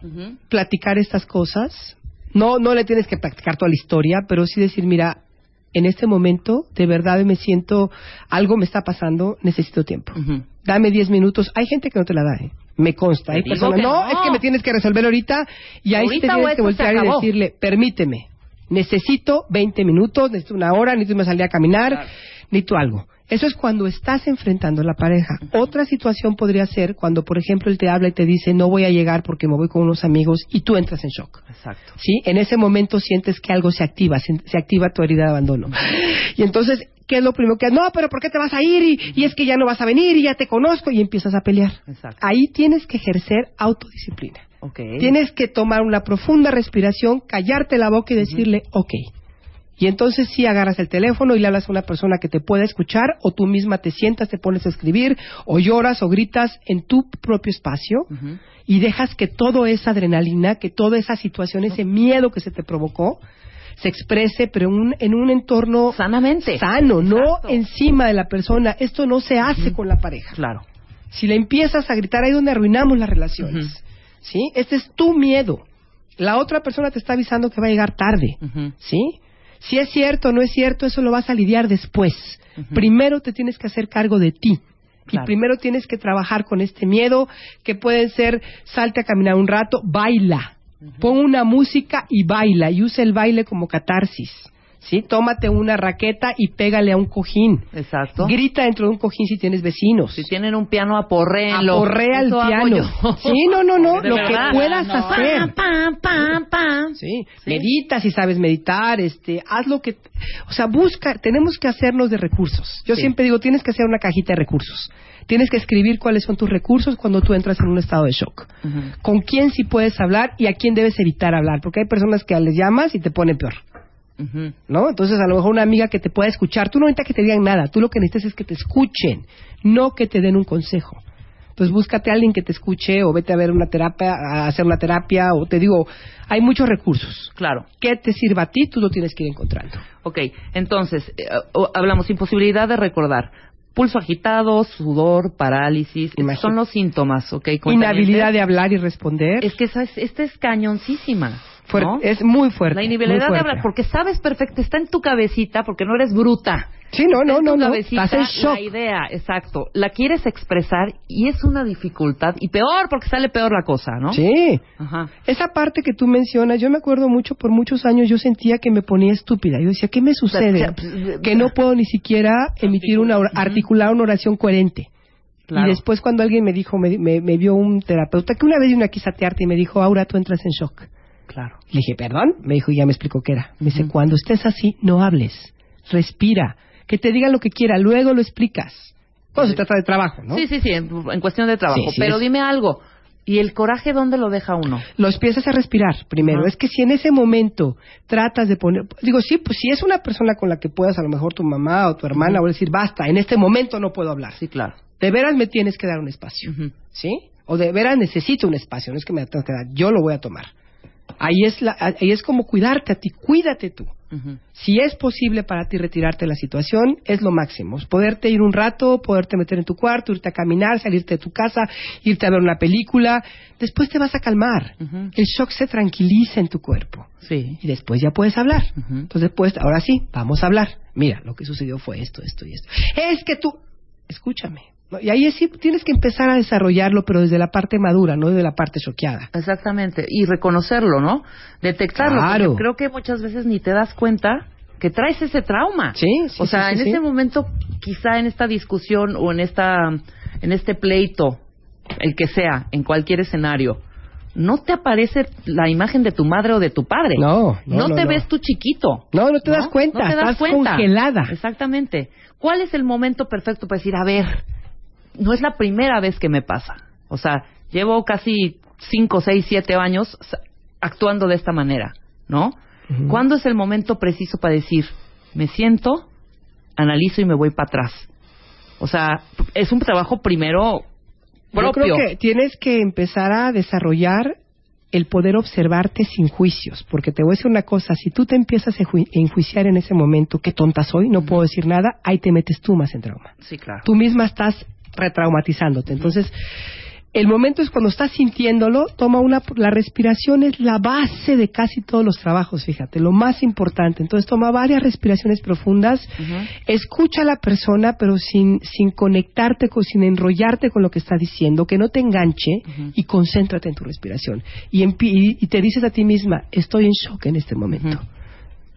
platicar 0.49 0.97
estas 0.97 1.25
cosas. 1.25 1.97
No, 2.33 2.59
no 2.59 2.73
le 2.73 2.83
tienes 2.83 3.07
que 3.07 3.17
platicar 3.17 3.55
toda 3.55 3.69
la 3.69 3.75
historia, 3.75 4.19
pero 4.27 4.45
sí 4.45 4.59
decir, 4.59 4.83
mira, 4.85 5.19
en 5.75 5.85
este 5.85 6.07
momento 6.07 6.63
de 6.75 6.85
verdad 6.87 7.23
me 7.25 7.35
siento, 7.35 7.91
algo 8.29 8.57
me 8.57 8.65
está 8.65 8.81
pasando, 8.81 9.37
necesito 9.43 9.83
tiempo. 9.83 10.13
Dame 10.63 10.89
10 10.89 11.09
minutos. 11.09 11.51
Hay 11.53 11.65
gente 11.67 11.89
que 11.89 11.99
no 11.99 12.05
te 12.05 12.13
la 12.13 12.23
da, 12.23 12.35
¿eh? 12.43 12.51
Me 12.77 12.93
consta. 12.95 13.31
Te 13.33 13.37
Hay 13.37 13.43
digo 13.43 13.53
personas, 13.53 13.75
que 13.77 13.83
no, 13.83 14.05
no. 14.05 14.09
es 14.11 14.17
que 14.23 14.31
me 14.31 14.39
tienes 14.39 14.63
que 14.63 14.73
resolver 14.73 15.05
ahorita 15.05 15.47
y 15.83 15.93
ahí 15.95 16.07
te 16.19 16.27
Ahorita 16.27 16.33
o 16.33 16.39
tienes 16.39 16.55
que 16.55 16.61
voltear 16.61 16.95
y 16.95 17.09
decirle, 17.09 17.53
permíteme, 17.59 18.27
necesito 18.69 19.45
20 19.49 19.85
minutos, 19.85 20.31
necesito 20.31 20.55
una 20.55 20.73
hora, 20.73 20.93
necesito 20.95 21.21
a 21.21 21.25
salir 21.25 21.43
a 21.43 21.49
caminar, 21.49 21.91
Claro. 21.93 22.07
Necesito 22.51 22.75
algo. 22.75 23.05
Eso 23.27 23.47
es 23.47 23.55
cuando 23.55 23.87
estás 23.87 24.27
enfrentando 24.27 24.81
a 24.81 24.85
la 24.85 24.93
pareja. 24.93 25.39
Otra 25.51 25.85
situación 25.85 26.35
podría 26.35 26.67
ser 26.67 26.95
cuando, 26.95 27.23
por 27.23 27.39
ejemplo, 27.39 27.71
él 27.71 27.77
te 27.77 27.89
habla 27.89 28.09
y 28.09 28.11
te 28.11 28.25
dice, 28.25 28.53
no 28.53 28.69
voy 28.69 28.85
a 28.85 28.91
llegar 28.91 29.23
porque 29.23 29.47
me 29.47 29.55
voy 29.55 29.67
con 29.67 29.81
unos 29.81 30.03
amigos 30.03 30.45
y 30.49 30.61
tú 30.61 30.77
entras 30.77 31.03
en 31.03 31.09
shock. 31.09 31.41
Exacto. 31.49 31.93
¿sí? 31.97 32.21
En 32.25 32.37
ese 32.37 32.55
momento 32.55 32.99
sientes 32.99 33.39
que 33.39 33.51
algo 33.51 33.71
se 33.71 33.83
activa, 33.83 34.19
se, 34.19 34.37
se 34.45 34.57
activa 34.57 34.89
tu 34.93 35.01
herida 35.01 35.23
de 35.23 35.29
abandono. 35.29 35.69
Y 36.37 36.43
entonces, 36.43 36.79
¿qué 37.07 37.17
es 37.17 37.23
lo 37.23 37.33
primero 37.33 37.57
que 37.57 37.71
No, 37.71 37.89
pero 37.93 38.09
¿por 38.09 38.21
qué 38.21 38.29
te 38.29 38.37
vas 38.37 38.53
a 38.53 38.61
ir? 38.61 38.83
Y, 38.83 39.21
y 39.21 39.23
es 39.23 39.33
que 39.33 39.45
ya 39.45 39.57
no 39.57 39.65
vas 39.65 39.81
a 39.81 39.85
venir 39.85 40.15
y 40.17 40.23
ya 40.23 40.35
te 40.35 40.47
conozco 40.47 40.91
y 40.91 41.01
empiezas 41.01 41.33
a 41.33 41.41
pelear. 41.41 41.71
Exacto. 41.87 42.19
Ahí 42.21 42.47
tienes 42.53 42.85
que 42.85 42.97
ejercer 42.97 43.49
autodisciplina. 43.57 44.39
Ok. 44.59 44.79
Tienes 44.99 45.31
que 45.31 45.47
tomar 45.47 45.81
una 45.81 46.01
profunda 46.01 46.51
respiración, 46.51 47.21
callarte 47.21 47.77
la 47.77 47.89
boca 47.89 48.13
y 48.13 48.17
decirle, 48.17 48.63
ok. 48.71 48.91
Y 49.77 49.87
entonces 49.87 50.29
sí 50.29 50.45
agarras 50.45 50.79
el 50.79 50.87
teléfono 50.87 51.35
y 51.35 51.39
le 51.39 51.47
hablas 51.47 51.67
a 51.67 51.71
una 51.71 51.81
persona 51.81 52.17
que 52.19 52.29
te 52.29 52.39
pueda 52.39 52.63
escuchar 52.63 53.17
o 53.21 53.31
tú 53.31 53.45
misma 53.45 53.79
te 53.79 53.91
sientas, 53.91 54.29
te 54.29 54.37
pones 54.37 54.65
a 54.65 54.69
escribir 54.69 55.17
o 55.45 55.59
lloras 55.59 56.01
o 56.01 56.07
gritas 56.07 56.59
en 56.65 56.83
tu 56.83 57.09
propio 57.21 57.51
espacio 57.51 58.05
y 58.65 58.79
dejas 58.79 59.15
que 59.15 59.27
toda 59.27 59.69
esa 59.69 59.91
adrenalina, 59.91 60.55
que 60.55 60.69
toda 60.69 60.97
esa 60.97 61.15
situación, 61.15 61.65
ese 61.65 61.83
miedo 61.83 62.31
que 62.31 62.39
se 62.39 62.51
te 62.51 62.63
provocó, 62.63 63.19
se 63.75 63.89
exprese, 63.89 64.47
pero 64.47 64.69
en 64.69 64.73
un, 64.73 64.95
en 64.99 65.13
un 65.13 65.29
entorno 65.29 65.91
Sanamente. 65.91 66.57
sano, 66.57 67.01
no 67.01 67.39
encima 67.47 68.07
de 68.07 68.13
la 68.13 68.25
persona. 68.27 68.75
Esto 68.79 69.05
no 69.05 69.19
se 69.19 69.37
hace 69.39 69.73
con 69.73 69.87
la 69.87 69.97
pareja. 69.97 70.33
Claro. 70.33 70.61
Si 71.09 71.27
le 71.27 71.35
empiezas 71.35 71.89
a 71.89 71.95
gritar 71.95 72.23
ahí 72.23 72.31
donde 72.31 72.51
arruinamos 72.51 72.97
las 72.97 73.09
relaciones. 73.09 73.83
¿sí? 74.21 74.51
Este 74.55 74.77
es 74.77 74.89
tu 74.95 75.13
miedo. 75.13 75.65
La 76.17 76.37
otra 76.37 76.61
persona 76.61 76.91
te 76.91 76.99
está 76.99 77.13
avisando 77.13 77.49
que 77.49 77.59
va 77.59 77.67
a 77.67 77.69
llegar 77.69 77.95
tarde. 77.95 78.37
¿sí? 78.77 79.19
Si 79.67 79.77
es 79.77 79.89
cierto 79.89 80.29
o 80.29 80.31
no 80.31 80.41
es 80.41 80.51
cierto, 80.51 80.85
eso 80.85 81.01
lo 81.01 81.11
vas 81.11 81.29
a 81.29 81.33
lidiar 81.33 81.67
después. 81.67 82.13
Primero 82.73 83.19
te 83.19 83.33
tienes 83.33 83.57
que 83.57 83.67
hacer 83.67 83.89
cargo 83.89 84.19
de 84.19 84.31
ti. 84.31 84.59
Claro. 85.05 85.23
Y 85.23 85.25
primero 85.25 85.57
tienes 85.57 85.87
que 85.87 85.97
trabajar 85.97 86.45
con 86.45 86.61
este 86.61 86.85
miedo, 86.85 87.27
que 87.63 87.75
pueden 87.75 88.09
ser 88.09 88.41
salte 88.63 89.01
a 89.01 89.03
caminar 89.03 89.35
un 89.35 89.47
rato, 89.47 89.81
baila. 89.83 90.53
Pon 90.99 91.17
una 91.17 91.43
música 91.43 92.05
y 92.09 92.23
baila, 92.23 92.69
y 92.71 92.83
usa 92.83 93.03
el 93.03 93.13
baile 93.13 93.43
como 93.43 93.67
catarsis. 93.67 94.31
¿Sí? 94.85 95.01
Tómate 95.07 95.49
una 95.49 95.77
raqueta 95.77 96.33
y 96.37 96.49
pégale 96.49 96.91
a 96.91 96.97
un 96.97 97.05
cojín. 97.05 97.63
Exacto. 97.73 98.25
Grita 98.27 98.63
dentro 98.63 98.85
de 98.87 98.91
un 98.93 98.97
cojín 98.97 99.27
si 99.27 99.37
tienes 99.37 99.61
vecinos. 99.61 100.13
Si 100.13 100.23
tienen 100.23 100.55
un 100.55 100.67
piano, 100.67 100.97
aporréenlo. 100.97 101.75
Aporrea 101.77 102.21
el 102.21 102.29
piano. 102.29 102.89
Sí, 103.21 103.47
no, 103.51 103.63
no, 103.63 103.77
no, 103.77 104.01
lo 104.01 104.15
verdad. 104.15 104.51
que 104.51 104.55
puedas 104.55 104.87
no. 104.87 104.93
hacer. 104.93 105.53
Pam, 105.53 105.97
pam, 106.01 106.45
pam. 106.49 106.93
Sí. 106.95 107.25
Sí. 107.43 107.49
medita 107.49 107.99
si 107.99 108.11
sabes 108.11 108.39
meditar, 108.39 108.99
este, 108.99 109.43
haz 109.47 109.67
lo 109.67 109.81
que, 109.81 109.97
o 110.47 110.51
sea, 110.51 110.67
busca, 110.67 111.15
tenemos 111.15 111.57
que 111.57 111.67
hacernos 111.67 112.09
de 112.09 112.17
recursos. 112.17 112.81
Yo 112.85 112.95
Sí. 112.95 113.01
siempre 113.01 113.25
digo, 113.25 113.39
tienes 113.39 113.63
que 113.63 113.71
hacer 113.71 113.85
una 113.85 113.99
cajita 113.99 114.33
de 114.33 114.37
recursos. 114.37 114.89
Tienes 115.27 115.49
que 115.49 115.57
escribir 115.57 115.97
cuáles 115.97 116.23
son 116.23 116.35
tus 116.37 116.47
recursos 116.49 116.95
cuando 116.95 117.19
tú 117.21 117.33
entras 117.33 117.59
en 117.59 117.67
un 117.67 117.79
estado 117.79 118.03
de 118.05 118.11
shock. 118.11 118.45
Con 119.01 119.21
quién 119.21 119.49
sí 119.49 119.63
puedes 119.63 119.99
hablar 119.99 120.33
y 120.37 120.45
a 120.45 120.53
quién 120.53 120.75
debes 120.75 120.99
evitar 120.99 121.33
hablar, 121.33 121.61
porque 121.63 121.79
hay 121.81 121.87
personas 121.87 122.23
que 122.23 122.39
les 122.39 122.55
llamas 122.55 122.93
y 122.93 122.99
te 122.99 123.09
ponen 123.09 123.35
peor. 123.37 123.55
¿No? 124.67 124.89
Entonces, 124.89 125.19
a 125.19 125.27
lo 125.27 125.35
mejor 125.35 125.51
una 125.51 125.63
amiga 125.63 125.87
que 125.87 125.99
te 125.99 126.09
pueda 126.09 126.29
escuchar, 126.29 126.69
tú 126.69 126.79
no 126.79 126.85
necesitas 126.85 127.07
que 127.07 127.13
te 127.13 127.21
digan 127.21 127.43
nada, 127.43 127.67
tú 127.67 127.81
lo 127.81 127.89
que 127.89 127.99
necesitas 127.99 128.25
es 128.25 128.35
que 128.35 128.43
te 128.43 128.53
escuchen, 128.53 129.25
no 129.63 129.91
que 129.91 130.07
te 130.07 130.21
den 130.21 130.35
un 130.35 130.43
consejo. 130.43 130.97
Entonces, 131.49 131.73
búscate 131.73 132.11
a 132.11 132.13
alguien 132.13 132.33
que 132.33 132.41
te 132.41 132.51
escuche 132.51 133.01
o 133.05 133.13
vete 133.13 133.31
a 133.31 133.37
ver 133.37 133.49
una 133.49 133.67
terapia, 133.67 134.13
a 134.13 134.47
hacer 134.47 134.65
una 134.65 134.77
terapia, 134.77 135.33
o 135.33 135.45
te 135.45 135.57
digo, 135.57 135.87
hay 136.27 136.41
muchos 136.41 136.67
recursos. 136.67 137.31
Claro. 137.33 137.65
¿Qué 137.79 137.95
te 137.95 138.11
sirva 138.11 138.41
a 138.43 138.45
ti? 138.47 138.67
Tú 138.67 138.81
lo 138.81 138.89
tienes 138.89 139.15
que 139.15 139.23
ir 139.23 139.29
encontrando. 139.29 139.77
Ok, 140.03 140.19
entonces, 140.53 141.09
eh, 141.17 141.23
hablamos 141.73 142.09
imposibilidad 142.09 142.67
de 142.67 142.75
recordar. 142.75 143.31
Pulso 143.73 143.97
agitado, 143.97 144.65
sudor, 144.65 145.35
parálisis, 145.37 146.11
Imagínate. 146.17 146.41
son 146.41 146.55
los 146.55 146.69
síntomas, 146.69 147.31
¿ok? 147.31 147.47
Inhabilidad 147.65 148.33
de 148.33 148.41
hablar 148.41 148.73
y 148.73 148.77
responder. 148.77 149.43
Es 149.43 149.55
que 149.55 149.65
esa 149.65 149.83
es, 149.83 149.97
esta 149.97 150.23
es 150.23 150.37
cañoncísima. 150.37 151.41
¿No? 151.73 151.99
Es 152.01 152.21
muy 152.23 152.51
fuerte. 152.51 152.75
La 152.75 152.83
inhabilidad 152.83 153.27
muy 153.27 153.35
de 153.35 153.39
hablar, 153.41 153.59
porque 153.61 153.83
sabes 153.83 154.19
perfecto, 154.19 154.61
está 154.61 154.77
en 154.77 154.87
tu 154.87 155.01
cabecita, 155.01 155.63
porque 155.63 155.85
no 155.85 155.95
eres 155.95 156.13
bruta. 156.13 156.69
Sí, 156.91 157.05
no, 157.07 157.21
Está 157.21 157.25
no, 157.25 157.39
en 157.39 157.45
tu 157.45 157.51
no, 157.51 157.57
no. 157.57 157.65
cabecita 157.71 158.23
shock. 158.23 158.53
La 158.53 158.61
idea, 158.61 158.99
exacto. 159.09 159.67
La 159.73 159.89
quieres 159.89 160.25
expresar 160.25 160.93
y 161.07 161.27
es 161.27 161.43
una 161.43 161.63
dificultad. 161.63 162.35
Y 162.39 162.49
peor, 162.49 162.87
porque 162.89 163.09
sale 163.09 163.29
peor 163.29 163.51
la 163.51 163.63
cosa, 163.63 163.93
¿no? 163.99 164.13
Sí. 164.13 164.61
Ajá. 164.77 165.09
Esa 165.25 165.47
parte 165.49 165.81
que 165.81 165.93
tú 165.93 166.07
mencionas, 166.07 166.61
yo 166.61 166.69
me 166.69 166.77
acuerdo 166.77 167.09
mucho, 167.09 167.35
por 167.35 167.51
muchos 167.51 167.85
años 167.85 168.07
yo 168.07 168.17
sentía 168.17 168.59
que 168.59 168.71
me 168.71 168.81
ponía 168.81 169.11
estúpida. 169.11 169.59
Yo 169.59 169.69
decía, 169.69 169.89
¿qué 169.89 170.01
me 170.01 170.13
sucede? 170.13 170.73
Que 171.21 171.35
no 171.35 171.49
puedo 171.49 171.75
ni 171.75 171.85
siquiera 171.85 172.53
emitir 172.61 172.99
una, 172.99 173.17
articular 173.33 173.91
una 173.91 174.03
oración 174.03 174.37
coherente. 174.37 174.89
Claro. 175.47 175.67
Y 175.67 175.69
después 175.71 176.01
cuando 176.01 176.23
alguien 176.23 176.43
me 176.43 176.53
dijo, 176.53 176.77
me, 176.77 176.97
me, 176.97 177.21
me 177.21 177.37
vio 177.37 177.55
un 177.55 177.81
terapeuta, 177.81 178.33
que 178.35 178.45
una 178.45 178.57
vez 178.59 178.69
vino 178.69 178.85
a 178.85 178.99
satearte 178.99 179.43
y 179.43 179.47
me 179.47 179.55
dijo, 179.55 179.81
Aura, 179.81 180.05
tú 180.05 180.17
entras 180.17 180.39
en 180.45 180.51
shock. 180.51 180.83
Claro. 181.27 181.57
Le 181.71 181.79
dije, 181.79 181.95
¿perdón? 181.95 182.35
Me 182.41 182.55
dijo, 182.55 182.71
y 182.71 182.77
ya 182.77 182.85
me 182.85 182.91
explicó 182.91 183.21
qué 183.21 183.33
era. 183.33 183.51
Me 183.59 183.65
dice, 183.65 183.87
cuando 183.87 184.15
estés 184.15 184.45
así, 184.45 184.75
no 184.81 185.01
hables. 185.03 185.53
Respira. 185.91 186.55
Que 186.87 186.97
te 186.97 187.11
digan 187.11 187.31
lo 187.31 187.39
que 187.39 187.49
quiera, 187.49 187.77
luego 187.77 188.13
lo 188.13 188.21
explicas. 188.21 188.95
Cuando 189.33 189.51
se 189.51 189.55
trata 189.55 189.75
de 189.75 189.83
trabajo, 189.83 190.21
¿no? 190.23 190.35
Sí, 190.37 190.47
sí, 190.47 190.61
sí, 190.61 190.69
en, 190.71 190.89
en 191.11 191.19
cuestión 191.19 191.47
de 191.47 191.57
trabajo. 191.57 191.81
Sí, 191.89 191.95
sí, 191.95 191.99
Pero 191.99 192.15
es- 192.15 192.21
dime 192.21 192.39
algo. 192.39 192.79
¿Y 193.27 193.39
el 193.39 193.53
coraje 193.53 193.91
dónde 193.91 194.17
lo 194.19 194.29
deja 194.29 194.53
uno? 194.55 194.79
Lo 194.97 195.07
empiezas 195.09 195.47
a 195.47 195.51
respirar 195.51 195.95
primero. 196.07 196.45
Es 196.45 196.55
que 196.55 196.67
si 196.67 196.83
en 196.83 196.91
ese 196.91 197.09
momento 197.11 197.75
tratas 198.05 198.47
de 198.47 198.55
poner, 198.55 198.83
digo, 199.01 199.19
sí, 199.19 199.39
pues 199.39 199.57
si 199.59 199.69
es 199.71 199.81
una 199.81 199.97
persona 199.97 200.35
con 200.35 200.47
la 200.47 200.57
que 200.59 200.69
puedas, 200.69 200.99
a 200.99 201.01
lo 201.01 201.09
mejor 201.09 201.33
tu 201.33 201.43
mamá 201.43 201.87
o 201.89 201.95
tu 201.95 202.05
hermana, 202.05 202.39
o 202.39 202.45
decir, 202.45 202.69
basta, 202.69 203.07
en 203.07 203.17
este 203.17 203.35
momento 203.35 203.79
no 203.79 203.91
puedo 203.91 204.11
hablar. 204.11 204.33
Sí, 204.33 204.47
claro. 204.47 204.75
De 204.99 205.09
veras 205.09 205.35
me 205.35 205.47
tienes 205.47 205.75
que 205.75 205.87
dar 205.87 205.97
un 205.99 206.07
espacio. 206.07 206.53
¿sí? 206.91 207.09
O 207.47 207.57
de 207.57 207.71
veras 207.71 207.97
necesito 207.97 208.47
un 208.47 208.53
espacio, 208.53 208.93
no 208.93 208.97
es 208.99 209.05
que 209.05 209.11
me 209.13 209.25
tengas 209.25 209.45
que 209.45 209.53
dar, 209.53 209.65
yo 209.73 209.89
lo 209.91 210.01
voy 210.01 210.13
a 210.13 210.19
tomar. 210.19 210.45
Ahí 211.19 211.43
es, 211.45 211.61
la, 211.61 211.75
ahí 211.79 212.11
es 212.11 212.21
como 212.21 212.45
cuidarte 212.45 212.93
a 212.93 212.95
ti, 212.95 213.09
cuídate 213.09 213.69
tú. 213.69 213.85
Si 214.53 214.79
es 214.79 214.95
posible 214.95 215.43
para 215.43 215.67
ti 215.67 215.77
retirarte 215.77 216.23
de 216.23 216.29
la 216.29 216.35
situación, 216.35 216.97
es 217.03 217.21
lo 217.21 217.31
máximo. 217.31 217.77
Es 217.77 217.85
Poderte 217.85 218.29
ir 218.29 218.41
un 218.41 218.53
rato, 218.53 219.01
poderte 219.01 219.35
meter 219.35 219.57
en 219.57 219.65
tu 219.65 219.75
cuarto, 219.75 220.13
irte 220.13 220.29
a 220.29 220.31
caminar, 220.31 220.79
salirte 220.79 221.15
de 221.15 221.17
tu 221.17 221.31
casa, 221.31 221.61
irte 222.03 222.25
a 222.25 222.29
ver 222.29 222.39
una 222.39 222.57
película. 222.57 223.21
Después 223.59 223.89
te 223.89 223.99
vas 223.99 224.15
a 224.15 224.19
calmar. 224.19 224.75
El 224.79 225.25
shock 225.25 225.49
se 225.49 225.67
tranquiliza 225.67 226.39
en 226.39 226.47
tu 226.47 226.61
cuerpo. 226.61 227.07
Sí. 227.19 227.57
Y 227.61 227.67
después 227.67 227.99
ya 228.01 228.11
puedes 228.11 228.37
hablar. 228.37 228.63
Entonces, 228.89 229.23
después, 229.23 229.57
ahora 229.57 229.81
sí, 229.81 230.03
vamos 230.13 230.43
a 230.43 230.45
hablar. 230.45 230.69
Mira, 230.93 231.21
lo 231.25 231.35
que 231.35 231.43
sucedió 231.43 231.77
fue 231.77 231.99
esto, 231.99 232.21
esto 232.21 232.45
y 232.45 232.53
esto. 232.53 232.69
Es 232.95 233.23
que 233.25 233.35
tú, 233.35 233.53
escúchame. 234.07 234.74
Y 235.01 235.09
ahí 235.09 235.29
sí 235.31 235.47
tienes 235.47 235.83
que 235.83 235.91
empezar 235.91 236.29
a 236.29 236.35
desarrollarlo, 236.35 237.03
pero 237.05 237.21
desde 237.21 237.37
la 237.39 237.47
parte 237.47 237.77
madura, 237.79 238.15
no 238.15 238.29
desde 238.29 238.43
la 238.43 238.53
parte 238.53 238.79
choqueada. 238.79 239.29
Exactamente. 239.33 240.05
Y 240.07 240.25
reconocerlo, 240.25 241.01
¿no? 241.01 241.23
Detectarlo. 241.61 242.21
Claro. 242.21 242.55
creo 242.55 242.75
que 242.75 242.89
muchas 242.89 243.21
veces 243.21 243.45
ni 243.45 243.59
te 243.59 243.71
das 243.71 243.93
cuenta 243.95 244.45
que 244.79 244.89
traes 244.91 245.21
ese 245.21 245.41
trauma. 245.41 245.93
Sí, 245.95 246.07
sí, 246.29 246.41
O 246.41 246.45
sea, 246.45 246.69
sí, 246.69 246.75
sí, 246.75 246.81
en 246.83 246.87
ese 246.89 246.99
momento, 246.99 247.47
quizá 247.81 248.19
en 248.19 248.27
esta 248.27 248.45
discusión 248.47 249.15
o 249.17 249.31
en 249.31 249.39
esta, 249.39 249.89
en 250.41 250.51
este 250.51 250.75
pleito, 250.75 251.39
el 251.99 252.15
que 252.15 252.27
sea, 252.27 252.67
en 252.71 252.83
cualquier 252.83 253.21
escenario, 253.21 253.77
no 254.35 254.59
te 254.59 254.73
aparece 254.73 255.25
la 255.45 255.69
imagen 255.69 256.03
de 256.03 256.11
tu 256.11 256.25
madre 256.25 256.53
o 256.53 256.59
de 256.59 256.69
tu 256.69 256.83
padre. 256.85 257.15
No, 257.17 257.57
no, 257.65 257.87
no, 257.87 257.95
te 257.95 258.03
no. 258.03 258.07
ves 258.09 258.27
tú 258.27 258.37
chiquito. 258.37 259.05
No, 259.13 259.31
no 259.31 259.39
te 259.39 259.49
das 259.49 259.67
cuenta, 259.69 259.99
No 259.99 260.09
te 260.09 260.15
das 260.15 260.23
estás 260.31 260.37
cuenta. 260.37 260.71
congelada. 260.71 261.23
Exactamente. 261.31 262.09
¿Cuál 262.37 262.61
es 262.61 262.73
el 262.73 262.83
momento 262.83 263.25
perfecto 263.29 263.65
para 263.65 263.79
decir, 263.79 263.95
a 263.95 264.03
ver, 264.05 264.25
no 265.19 265.33
es 265.33 265.41
la 265.41 265.55
primera 265.57 265.99
vez 265.99 266.19
que 266.19 266.29
me 266.29 266.41
pasa? 266.41 266.75
O 267.07 267.17
sea, 267.17 267.43
llevo 267.71 268.03
casi 268.03 268.57
cinco, 268.77 269.21
seis, 269.21 269.45
siete 269.47 269.75
años 269.75 270.17
s- 270.21 270.37
actuando 270.81 271.27
de 271.27 271.35
esta 271.35 271.51
manera, 271.51 271.93
¿no? 272.27 272.51
¿Cuándo 273.07 273.35
es 273.35 273.45
el 273.47 273.55
momento 273.55 273.97
preciso 273.97 274.37
para 274.37 274.53
decir, 274.53 274.85
me 275.33 275.47
siento, 275.47 276.07
analizo 276.75 277.21
y 277.21 277.25
me 277.25 277.33
voy 277.33 277.49
para 277.49 277.65
atrás? 277.67 278.09
O 278.79 278.87
sea, 278.87 279.21
es 279.55 279.71
un 279.71 279.79
trabajo 279.79 280.21
primero 280.21 280.81
Yo 280.81 281.59
propio. 281.71 281.71
creo 281.71 281.97
que 282.09 282.15
tienes 282.17 282.55
que 282.59 282.79
empezar 282.81 283.31
a 283.31 283.51
desarrollar 283.51 284.37
el 284.91 285.07
poder 285.07 285.35
observarte 285.35 286.03
sin 286.05 286.27
juicios, 286.27 286.85
porque 286.91 287.11
te 287.11 287.23
voy 287.23 287.31
a 287.31 287.35
decir 287.37 287.47
una 287.47 287.63
cosa, 287.63 287.95
si 287.95 288.11
tú 288.11 288.25
te 288.25 288.35
empiezas 288.35 288.79
a 288.79 288.83
enjuiciar 289.13 289.65
en 289.67 289.77
ese 289.77 289.93
momento, 289.93 290.37
qué 290.39 290.51
tonta 290.51 290.83
soy, 290.83 291.09
no 291.09 291.23
puedo 291.25 291.41
decir 291.41 291.65
nada, 291.65 291.99
ahí 292.03 292.19
te 292.19 292.31
metes 292.31 292.61
tú 292.61 292.75
más 292.75 292.93
en 292.93 293.01
trauma. 293.01 293.31
Sí, 293.39 293.57
claro. 293.57 293.81
Tú 293.83 293.95
misma 293.95 294.25
estás 294.25 294.63
retraumatizándote. 294.95 295.93
Entonces, 295.93 296.31
el 297.15 297.29
momento 297.29 297.61
es 297.61 297.69
cuando 297.69 297.87
estás 297.87 298.11
sintiéndolo, 298.11 298.87
toma 298.97 299.21
una, 299.21 299.41
la 299.55 299.69
respiración 299.69 300.43
es 300.43 300.59
la 300.59 300.79
base 300.79 301.37
de 301.37 301.47
casi 301.47 301.81
todos 301.81 302.03
los 302.03 302.17
trabajos, 302.17 302.65
fíjate, 302.65 302.99
lo 302.99 303.13
más 303.13 303.41
importante. 303.41 304.03
Entonces, 304.03 304.29
toma 304.29 304.51
varias 304.51 304.83
respiraciones 304.83 305.39
profundas, 305.39 306.05
escucha 306.67 307.21
a 307.21 307.23
la 307.23 307.37
persona, 307.37 307.95
pero 307.97 308.17
sin, 308.17 308.59
sin 308.63 308.91
conectarte, 308.91 309.69
con, 309.69 309.83
sin 309.83 310.03
enrollarte 310.03 310.69
con 310.69 310.81
lo 310.83 310.91
que 310.91 310.99
está 310.99 311.15
diciendo, 311.17 311.65
que 311.65 311.77
no 311.77 311.87
te 311.87 312.01
enganche 312.01 312.63
y 312.93 313.03
concéntrate 313.05 313.69
en 313.69 313.75
tu 313.75 313.85
respiración. 313.85 314.43
Y, 314.69 314.83
y, 314.83 315.37
y 315.39 315.47
te 315.47 315.61
dices 315.61 315.85
a 315.85 315.91
ti 315.91 316.03
misma, 316.03 316.43
estoy 316.51 316.83
en 316.83 316.91
shock 316.91 317.27
en 317.27 317.37
este 317.37 317.55
momento. 317.55 317.97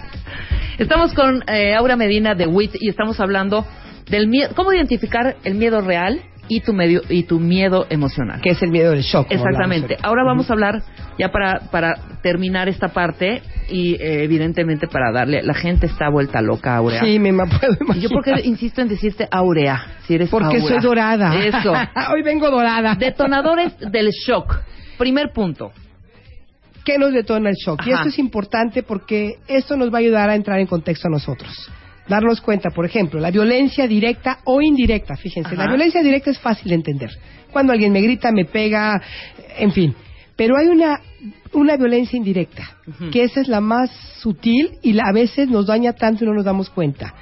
Estamos 0.77 1.13
con 1.13 1.43
eh, 1.47 1.73
Aura 1.75 1.95
Medina 1.95 2.35
de 2.35 2.47
WIT 2.47 2.75
y 2.79 2.89
estamos 2.89 3.19
hablando 3.19 3.65
del 4.09 4.27
miedo, 4.27 4.51
cómo 4.55 4.73
identificar 4.73 5.37
el 5.43 5.55
miedo 5.55 5.81
real 5.81 6.21
y 6.47 6.59
tu 6.59 6.73
medio 6.73 7.01
y 7.09 7.23
tu 7.23 7.39
miedo 7.39 7.87
emocional. 7.89 8.39
Que 8.41 8.51
es 8.51 8.61
el 8.61 8.69
miedo 8.69 8.91
del 8.91 9.01
shock. 9.01 9.27
Exactamente. 9.31 9.97
Ahora 10.03 10.23
vamos 10.23 10.49
a 10.49 10.53
hablar 10.53 10.83
ya 11.17 11.31
para 11.31 11.61
para 11.71 11.95
terminar 12.21 12.67
esta 12.67 12.89
parte 12.89 13.41
y 13.69 13.95
eh, 13.95 14.23
evidentemente 14.23 14.87
para 14.87 15.11
darle 15.11 15.41
la 15.41 15.55
gente 15.55 15.87
está 15.87 16.09
vuelta 16.09 16.41
loca, 16.41 16.75
Aurea. 16.75 17.01
Sí, 17.03 17.17
me 17.17 17.33
puedo 17.33 17.77
imaginar. 17.79 17.97
yo 17.97 18.09
porque 18.09 18.33
insisto 18.43 18.81
en 18.81 18.89
decirte 18.89 19.27
Aurea, 19.31 19.81
si 20.05 20.15
eres 20.15 20.29
Porque 20.29 20.59
soy 20.59 20.79
dorada. 20.81 21.35
Eso. 21.39 21.73
Hoy 22.13 22.21
vengo 22.21 22.51
dorada. 22.51 22.95
Detonadores 22.95 23.79
del 23.79 24.09
shock. 24.11 24.57
Primer 24.97 25.31
punto. 25.33 25.71
¿Qué 26.85 26.97
nos 26.99 27.11
detona 27.13 27.49
el 27.49 27.55
shock? 27.55 27.81
Y 27.87 27.91
esto 27.91 28.07
es 28.09 28.19
importante 28.19 28.83
porque 28.83 29.39
esto 29.47 29.75
nos 29.75 29.91
va 29.91 29.97
a 29.97 30.01
ayudar 30.01 30.29
a 30.29 30.35
entrar 30.35 30.59
en 30.59 30.67
contexto 30.67 31.07
a 31.07 31.11
nosotros. 31.11 31.51
Darnos 32.07 32.39
cuenta, 32.39 32.69
por 32.69 32.85
ejemplo, 32.85 33.19
la 33.19 33.31
violencia 33.31 33.87
directa 33.87 34.39
o 34.45 34.61
indirecta. 34.61 35.15
Fíjense, 35.15 35.55
Ajá. 35.55 35.63
la 35.63 35.67
violencia 35.67 36.03
directa 36.03 36.29
es 36.29 36.39
fácil 36.39 36.69
de 36.69 36.75
entender. 36.75 37.09
Cuando 37.51 37.73
alguien 37.73 37.91
me 37.91 38.01
grita, 38.01 38.31
me 38.31 38.45
pega, 38.45 39.01
en 39.57 39.71
fin. 39.71 39.95
Pero 40.35 40.55
hay 40.57 40.67
una, 40.67 40.99
una 41.53 41.75
violencia 41.77 42.15
indirecta, 42.17 42.77
que 43.11 43.23
esa 43.23 43.39
es 43.41 43.47
la 43.47 43.61
más 43.61 43.89
sutil 44.19 44.71
y 44.83 44.93
la- 44.93 45.05
a 45.07 45.13
veces 45.13 45.49
nos 45.49 45.65
daña 45.65 45.93
tanto 45.93 46.23
y 46.23 46.27
no 46.27 46.33
nos 46.33 46.45
damos 46.45 46.69
cuenta. 46.69 47.15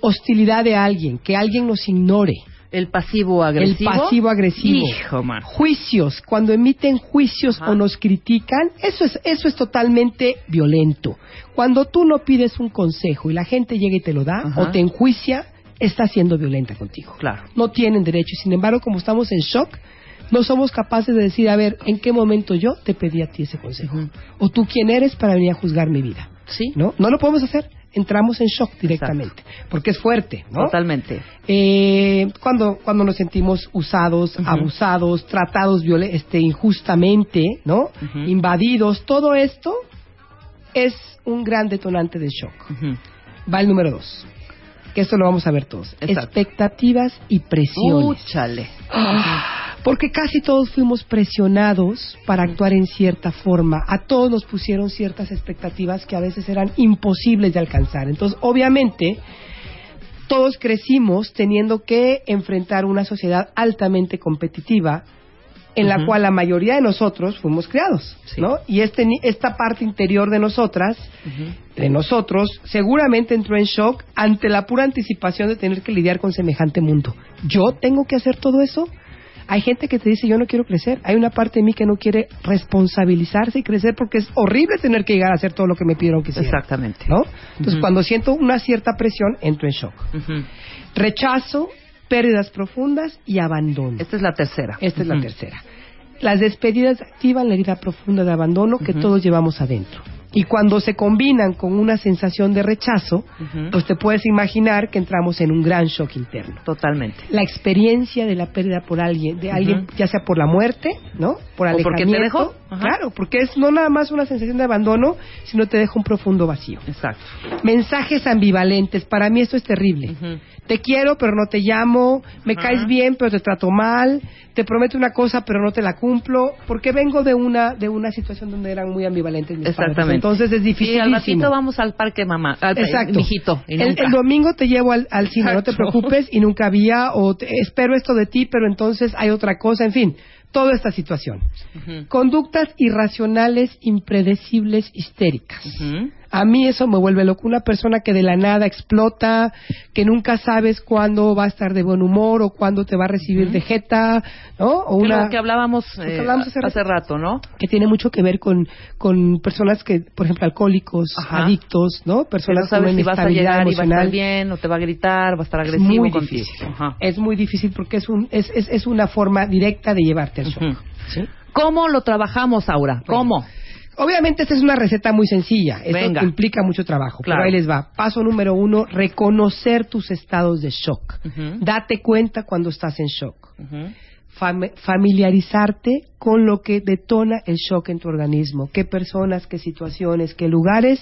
Hostilidad 0.00 0.64
de 0.64 0.74
alguien, 0.74 1.18
que 1.18 1.36
alguien 1.36 1.66
nos 1.66 1.86
ignore. 1.88 2.34
El 2.70 2.88
pasivo 2.88 3.42
agresivo. 3.42 3.90
El 3.90 3.98
pasivo 3.98 4.28
agresivo. 4.28 4.86
Hijo, 4.86 5.22
man. 5.22 5.42
Juicios, 5.42 6.22
cuando 6.22 6.52
emiten 6.52 6.98
juicios 6.98 7.60
Ajá. 7.60 7.72
o 7.72 7.74
nos 7.74 7.96
critican, 7.96 8.70
eso 8.80 9.04
es, 9.04 9.18
eso 9.24 9.48
es 9.48 9.56
totalmente 9.56 10.36
violento. 10.46 11.18
Cuando 11.54 11.86
tú 11.86 12.04
no 12.04 12.18
pides 12.18 12.60
un 12.60 12.68
consejo 12.68 13.30
y 13.30 13.34
la 13.34 13.44
gente 13.44 13.78
llega 13.78 13.96
y 13.96 14.00
te 14.00 14.12
lo 14.12 14.24
da 14.24 14.38
Ajá. 14.44 14.60
o 14.60 14.70
te 14.70 14.78
enjuicia, 14.78 15.46
está 15.80 16.06
siendo 16.06 16.38
violenta 16.38 16.74
contigo. 16.76 17.14
Claro. 17.18 17.42
No 17.56 17.70
tienen 17.70 18.04
derecho. 18.04 18.36
Sin 18.40 18.52
embargo, 18.52 18.80
como 18.80 18.98
estamos 18.98 19.32
en 19.32 19.40
shock, 19.40 19.68
no 20.30 20.44
somos 20.44 20.70
capaces 20.70 21.14
de 21.14 21.22
decir, 21.22 21.48
a 21.48 21.56
ver, 21.56 21.76
¿en 21.86 21.98
qué 21.98 22.12
momento 22.12 22.54
yo 22.54 22.74
te 22.84 22.94
pedí 22.94 23.22
a 23.22 23.26
ti 23.26 23.42
ese 23.42 23.58
consejo? 23.58 23.96
O 24.38 24.48
tú 24.48 24.64
quién 24.64 24.90
eres 24.90 25.16
para 25.16 25.34
venir 25.34 25.50
a 25.50 25.54
juzgar 25.54 25.90
mi 25.90 26.02
vida. 26.02 26.30
Sí. 26.46 26.72
¿No? 26.76 26.94
No 26.98 27.10
lo 27.10 27.18
podemos 27.18 27.42
hacer. 27.42 27.68
Entramos 27.92 28.40
en 28.40 28.46
shock 28.46 28.72
directamente. 28.80 29.42
Porque 29.68 29.90
es 29.90 29.98
fuerte, 29.98 30.44
¿no? 30.50 30.64
Totalmente. 30.64 31.20
Eh, 31.48 32.28
cuando, 32.40 32.78
cuando 32.84 33.02
nos 33.04 33.16
sentimos 33.16 33.68
usados, 33.72 34.38
abusados, 34.44 35.26
tratados 35.26 35.82
este, 36.02 36.38
injustamente, 36.38 37.44
¿no? 37.64 37.90
Invadidos, 38.14 39.04
todo 39.04 39.34
esto 39.34 39.74
es 40.72 40.94
un 41.24 41.42
gran 41.42 41.68
detonante 41.68 42.18
de 42.18 42.28
shock. 42.28 42.52
Va 43.52 43.60
el 43.60 43.68
número 43.68 43.90
dos, 43.90 44.26
que 44.94 45.00
esto 45.00 45.16
lo 45.16 45.24
vamos 45.24 45.46
a 45.46 45.50
ver 45.50 45.64
todos. 45.64 45.92
Exacto. 46.00 46.20
Expectativas 46.20 47.12
y 47.28 47.40
presiones. 47.40 48.22
Úchale. 48.24 48.68
Porque 49.82 50.10
casi 50.10 50.40
todos 50.40 50.70
fuimos 50.70 51.04
presionados 51.04 52.18
para 52.26 52.42
actuar 52.42 52.72
en 52.72 52.86
cierta 52.86 53.32
forma. 53.32 53.82
A 53.86 54.04
todos 54.06 54.30
nos 54.30 54.44
pusieron 54.44 54.90
ciertas 54.90 55.30
expectativas 55.32 56.04
que 56.04 56.16
a 56.16 56.20
veces 56.20 56.48
eran 56.48 56.70
imposibles 56.76 57.54
de 57.54 57.60
alcanzar. 57.60 58.08
Entonces, 58.08 58.38
obviamente, 58.42 59.18
todos 60.28 60.58
crecimos 60.58 61.32
teniendo 61.32 61.82
que 61.82 62.22
enfrentar 62.26 62.84
una 62.84 63.04
sociedad 63.04 63.50
altamente 63.56 64.18
competitiva 64.18 65.04
en 65.76 65.88
la 65.88 66.04
cual 66.04 66.22
la 66.22 66.30
mayoría 66.30 66.74
de 66.74 66.80
nosotros 66.80 67.38
fuimos 67.38 67.68
creados, 67.68 68.16
Sí. 68.26 68.40
¿no? 68.40 68.58
Y 68.66 68.80
este, 68.80 69.06
esta 69.22 69.56
parte 69.56 69.84
interior 69.84 70.28
de 70.28 70.38
nosotras, 70.38 70.96
de 71.76 71.88
nosotros, 71.88 72.60
seguramente 72.64 73.34
entró 73.34 73.56
en 73.56 73.64
shock 73.64 74.04
ante 74.14 74.48
la 74.48 74.66
pura 74.66 74.84
anticipación 74.84 75.48
de 75.48 75.56
tener 75.56 75.82
que 75.82 75.92
lidiar 75.92 76.18
con 76.18 76.32
semejante 76.32 76.80
mundo. 76.80 77.14
¿Yo 77.46 77.72
tengo 77.80 78.04
que 78.04 78.16
hacer 78.16 78.36
todo 78.36 78.60
eso? 78.60 78.88
Hay 79.50 79.62
gente 79.62 79.88
que 79.88 79.98
te 79.98 80.08
dice, 80.08 80.28
yo 80.28 80.38
no 80.38 80.46
quiero 80.46 80.64
crecer. 80.64 81.00
Hay 81.02 81.16
una 81.16 81.30
parte 81.30 81.58
de 81.58 81.64
mí 81.64 81.72
que 81.72 81.84
no 81.84 81.96
quiere 81.96 82.28
responsabilizarse 82.44 83.58
y 83.58 83.62
crecer 83.64 83.96
porque 83.96 84.18
es 84.18 84.28
horrible 84.36 84.78
tener 84.80 85.04
que 85.04 85.14
llegar 85.14 85.32
a 85.32 85.34
hacer 85.34 85.52
todo 85.52 85.66
lo 85.66 85.74
que 85.74 85.84
me 85.84 85.96
pidieron 85.96 86.22
que 86.22 86.30
hiciera. 86.30 86.48
Exactamente. 86.48 87.04
¿No? 87.08 87.24
Entonces, 87.58 87.80
cuando 87.80 88.04
siento 88.04 88.32
una 88.32 88.60
cierta 88.60 88.92
presión, 88.96 89.36
entro 89.40 89.66
en 89.66 89.72
shock. 89.72 89.94
Rechazo, 90.94 91.68
pérdidas 92.06 92.48
profundas 92.50 93.18
y 93.26 93.40
abandono. 93.40 93.96
Esta 93.98 94.14
es 94.14 94.22
la 94.22 94.34
tercera. 94.34 94.78
Esta 94.80 95.02
es 95.02 95.08
la 95.08 95.20
tercera. 95.20 95.60
Las 96.20 96.38
despedidas 96.38 97.02
activan 97.02 97.48
la 97.48 97.54
herida 97.54 97.74
profunda 97.74 98.22
de 98.22 98.30
abandono 98.30 98.78
que 98.78 98.92
todos 98.92 99.20
llevamos 99.20 99.60
adentro. 99.60 100.00
Y 100.32 100.44
cuando 100.44 100.78
se 100.80 100.94
combinan 100.94 101.54
con 101.54 101.72
una 101.72 101.96
sensación 101.96 102.54
de 102.54 102.62
rechazo, 102.62 103.24
pues 103.72 103.84
te 103.84 103.96
puedes 103.96 104.24
imaginar 104.26 104.88
que 104.88 104.98
entramos 104.98 105.40
en 105.40 105.50
un 105.50 105.62
gran 105.62 105.86
shock 105.86 106.16
interno. 106.16 106.56
Totalmente. 106.64 107.18
La 107.30 107.42
experiencia 107.42 108.26
de 108.26 108.36
la 108.36 108.46
pérdida 108.46 108.82
por 108.86 109.00
alguien, 109.00 109.40
de 109.40 109.50
alguien, 109.50 109.86
ya 109.96 110.06
sea 110.06 110.20
por 110.24 110.38
la 110.38 110.46
muerte, 110.46 110.90
¿no? 111.18 111.36
Por 111.56 111.66
O 111.68 111.72
porque 111.82 112.04
te 112.04 112.10
alejamiento. 112.16 112.22
dejó. 112.22 112.54
Ajá. 112.70 112.80
Claro, 112.80 113.10
porque 113.10 113.38
es 113.38 113.56
no 113.56 113.70
nada 113.70 113.88
más 113.90 114.10
una 114.12 114.26
sensación 114.26 114.56
de 114.58 114.64
abandono, 114.64 115.16
sino 115.44 115.66
te 115.66 115.76
deja 115.78 115.92
un 115.96 116.04
profundo 116.04 116.46
vacío. 116.46 116.78
Exacto. 116.86 117.20
Mensajes 117.62 118.26
ambivalentes. 118.26 119.04
Para 119.04 119.28
mí 119.30 119.40
esto 119.40 119.56
es 119.56 119.62
terrible. 119.62 120.14
Te 120.66 120.78
quiero, 120.80 121.16
pero 121.18 121.32
no 121.34 121.46
te 121.50 121.58
llamo. 121.58 122.22
Me 122.44 122.54
caes 122.56 122.86
bien, 122.86 123.16
pero 123.18 123.30
te 123.30 123.40
trato 123.40 123.70
mal. 123.70 124.20
Te 124.54 124.64
prometo 124.64 124.96
una 124.98 125.10
cosa, 125.10 125.44
pero 125.44 125.62
no 125.62 125.72
te 125.72 125.82
la 125.82 125.94
cumplo. 125.96 126.52
Porque 126.66 126.92
vengo 126.92 127.22
de 127.22 127.34
una 127.34 127.74
de 127.74 127.88
una 127.88 128.10
situación 128.12 128.50
donde 128.50 128.70
eran 128.70 128.90
muy 128.90 129.04
ambivalentes 129.04 129.56
mis 129.58 129.66
padres. 129.68 129.78
Exactamente. 129.80 130.14
Entonces 130.16 130.52
es 130.52 130.60
Y 130.60 130.64
difícil. 130.64 131.00
al 131.00 131.12
ratito 131.12 131.50
vamos 131.50 131.78
al 131.80 131.94
parque 131.94 132.24
mamá. 132.24 132.56
Al, 132.60 132.78
Exacto. 132.78 133.14
Mijito. 133.14 133.62
Y 133.66 133.80
el, 133.80 133.88
nunca. 133.88 134.04
el 134.04 134.10
domingo 134.12 134.54
te 134.54 134.68
llevo 134.68 134.92
al, 134.92 135.08
al 135.10 135.28
cine, 135.28 135.52
no 135.54 135.62
te 135.62 135.72
preocupes, 135.72 136.28
y 136.30 136.40
nunca 136.40 136.66
había, 136.66 137.12
o 137.14 137.34
te- 137.34 137.48
espero 137.62 137.96
esto 137.96 138.14
de 138.14 138.26
ti, 138.26 138.46
pero 138.46 138.66
entonces 138.68 139.12
hay 139.16 139.30
otra 139.30 139.58
cosa, 139.58 139.84
en 139.84 139.92
fin, 139.92 140.16
toda 140.52 140.74
esta 140.74 140.90
situación. 140.90 141.40
Conductas 142.08 142.68
irracionales, 142.76 143.76
impredecibles, 143.80 144.90
histéricas. 144.92 145.64
A 146.32 146.44
mí 146.44 146.66
eso 146.68 146.86
me 146.86 146.96
vuelve 146.98 147.24
loco. 147.24 147.48
Una 147.48 147.60
persona 147.60 148.00
que 148.00 148.12
de 148.12 148.22
la 148.22 148.36
nada 148.36 148.64
explota, 148.66 149.52
que 149.92 150.04
nunca 150.04 150.36
sabes 150.38 150.80
cuándo 150.80 151.34
va 151.34 151.44
a 151.44 151.46
estar 151.48 151.74
de 151.74 151.82
buen 151.82 152.02
humor 152.02 152.42
o 152.42 152.50
cuándo 152.50 152.84
te 152.84 152.96
va 152.96 153.06
a 153.06 153.08
recibir 153.08 153.50
de 153.50 153.60
jeta, 153.60 154.22
¿no? 154.58 154.68
O 154.68 154.98
Que 154.98 155.04
una 155.06 155.28
que 155.28 155.36
hablábamos, 155.36 155.84
que 155.96 156.16
eh, 156.16 156.20
hablábamos 156.20 156.46
hace 156.46 156.60
hace, 156.64 156.84
rato, 156.84 157.18
¿no? 157.18 157.40
que 157.58 157.66
tiene 157.66 157.86
mucho 157.88 158.10
que 158.10 158.22
ver 158.22 158.38
con, 158.38 158.68
con 158.96 159.40
personas 159.40 159.82
que, 159.82 160.00
por 160.14 160.26
ejemplo, 160.26 160.44
alcohólicos, 160.46 161.08
Ajá. 161.18 161.44
adictos, 161.46 162.02
¿no? 162.04 162.24
Que 162.24 162.30
Personas 162.30 162.64
no 162.64 162.68
sabes 162.68 162.88
con 162.90 162.96
si 162.96 163.02
vas 163.02 163.18
a 163.18 163.28
llegar 163.28 163.42
y 163.42 163.44
va 163.44 163.52
a 163.52 163.62
emocional. 163.62 163.98
estar 163.98 164.10
bien, 164.12 164.52
o 164.52 164.56
te 164.56 164.68
va 164.68 164.76
a 164.76 164.78
gritar, 164.78 165.34
va 165.36 165.40
a 165.40 165.44
estar 165.44 165.60
es 165.62 165.68
agresivo 165.68 165.94
muy 166.02 166.10
contigo. 166.10 166.44
difícil. 166.44 166.66
Ajá. 166.68 166.96
Es 167.00 167.18
muy 167.18 167.34
difícil 167.36 167.72
porque 167.74 167.96
es, 167.96 168.08
un, 168.08 168.28
es, 168.30 168.50
es, 168.54 168.68
es 168.68 168.86
una 168.86 169.08
forma 169.08 169.46
directa 169.46 169.94
de 169.94 170.02
llevarte 170.02 170.42
al 170.42 170.46
shock. 170.48 170.76
¿sí? 171.08 171.22
¿Cómo 171.52 171.88
lo 171.88 172.02
trabajamos, 172.02 172.68
Aura? 172.68 173.02
¿Cómo? 173.06 173.44
Obviamente 173.96 174.42
esta 174.42 174.54
es 174.54 174.62
una 174.62 174.76
receta 174.76 175.12
muy 175.12 175.26
sencilla, 175.26 175.78
esto 175.84 175.92
Venga. 175.92 176.22
implica 176.22 176.62
mucho 176.62 176.84
trabajo, 176.84 177.22
Claro. 177.22 177.40
pero 177.40 177.46
ahí 177.46 177.52
les 177.52 177.68
va. 177.68 177.90
Paso 177.94 178.22
número 178.22 178.54
uno, 178.54 178.84
reconocer 178.86 179.84
tus 179.86 180.10
estados 180.10 180.60
de 180.62 180.70
shock. 180.70 181.18
Date 181.60 182.00
cuenta 182.00 182.44
cuando 182.44 182.70
estás 182.70 182.98
en 183.00 183.06
shock. 183.06 183.48
Familiarizarte 184.32 186.02
con 186.18 186.46
lo 186.46 186.60
que 186.60 186.80
detona 186.80 187.40
el 187.46 187.56
shock 187.56 187.88
en 187.90 187.98
tu 187.98 188.08
organismo, 188.08 188.70
qué 188.72 188.84
personas, 188.84 189.46
qué 189.46 189.58
situaciones, 189.58 190.34
qué 190.34 190.48
lugares, 190.48 191.00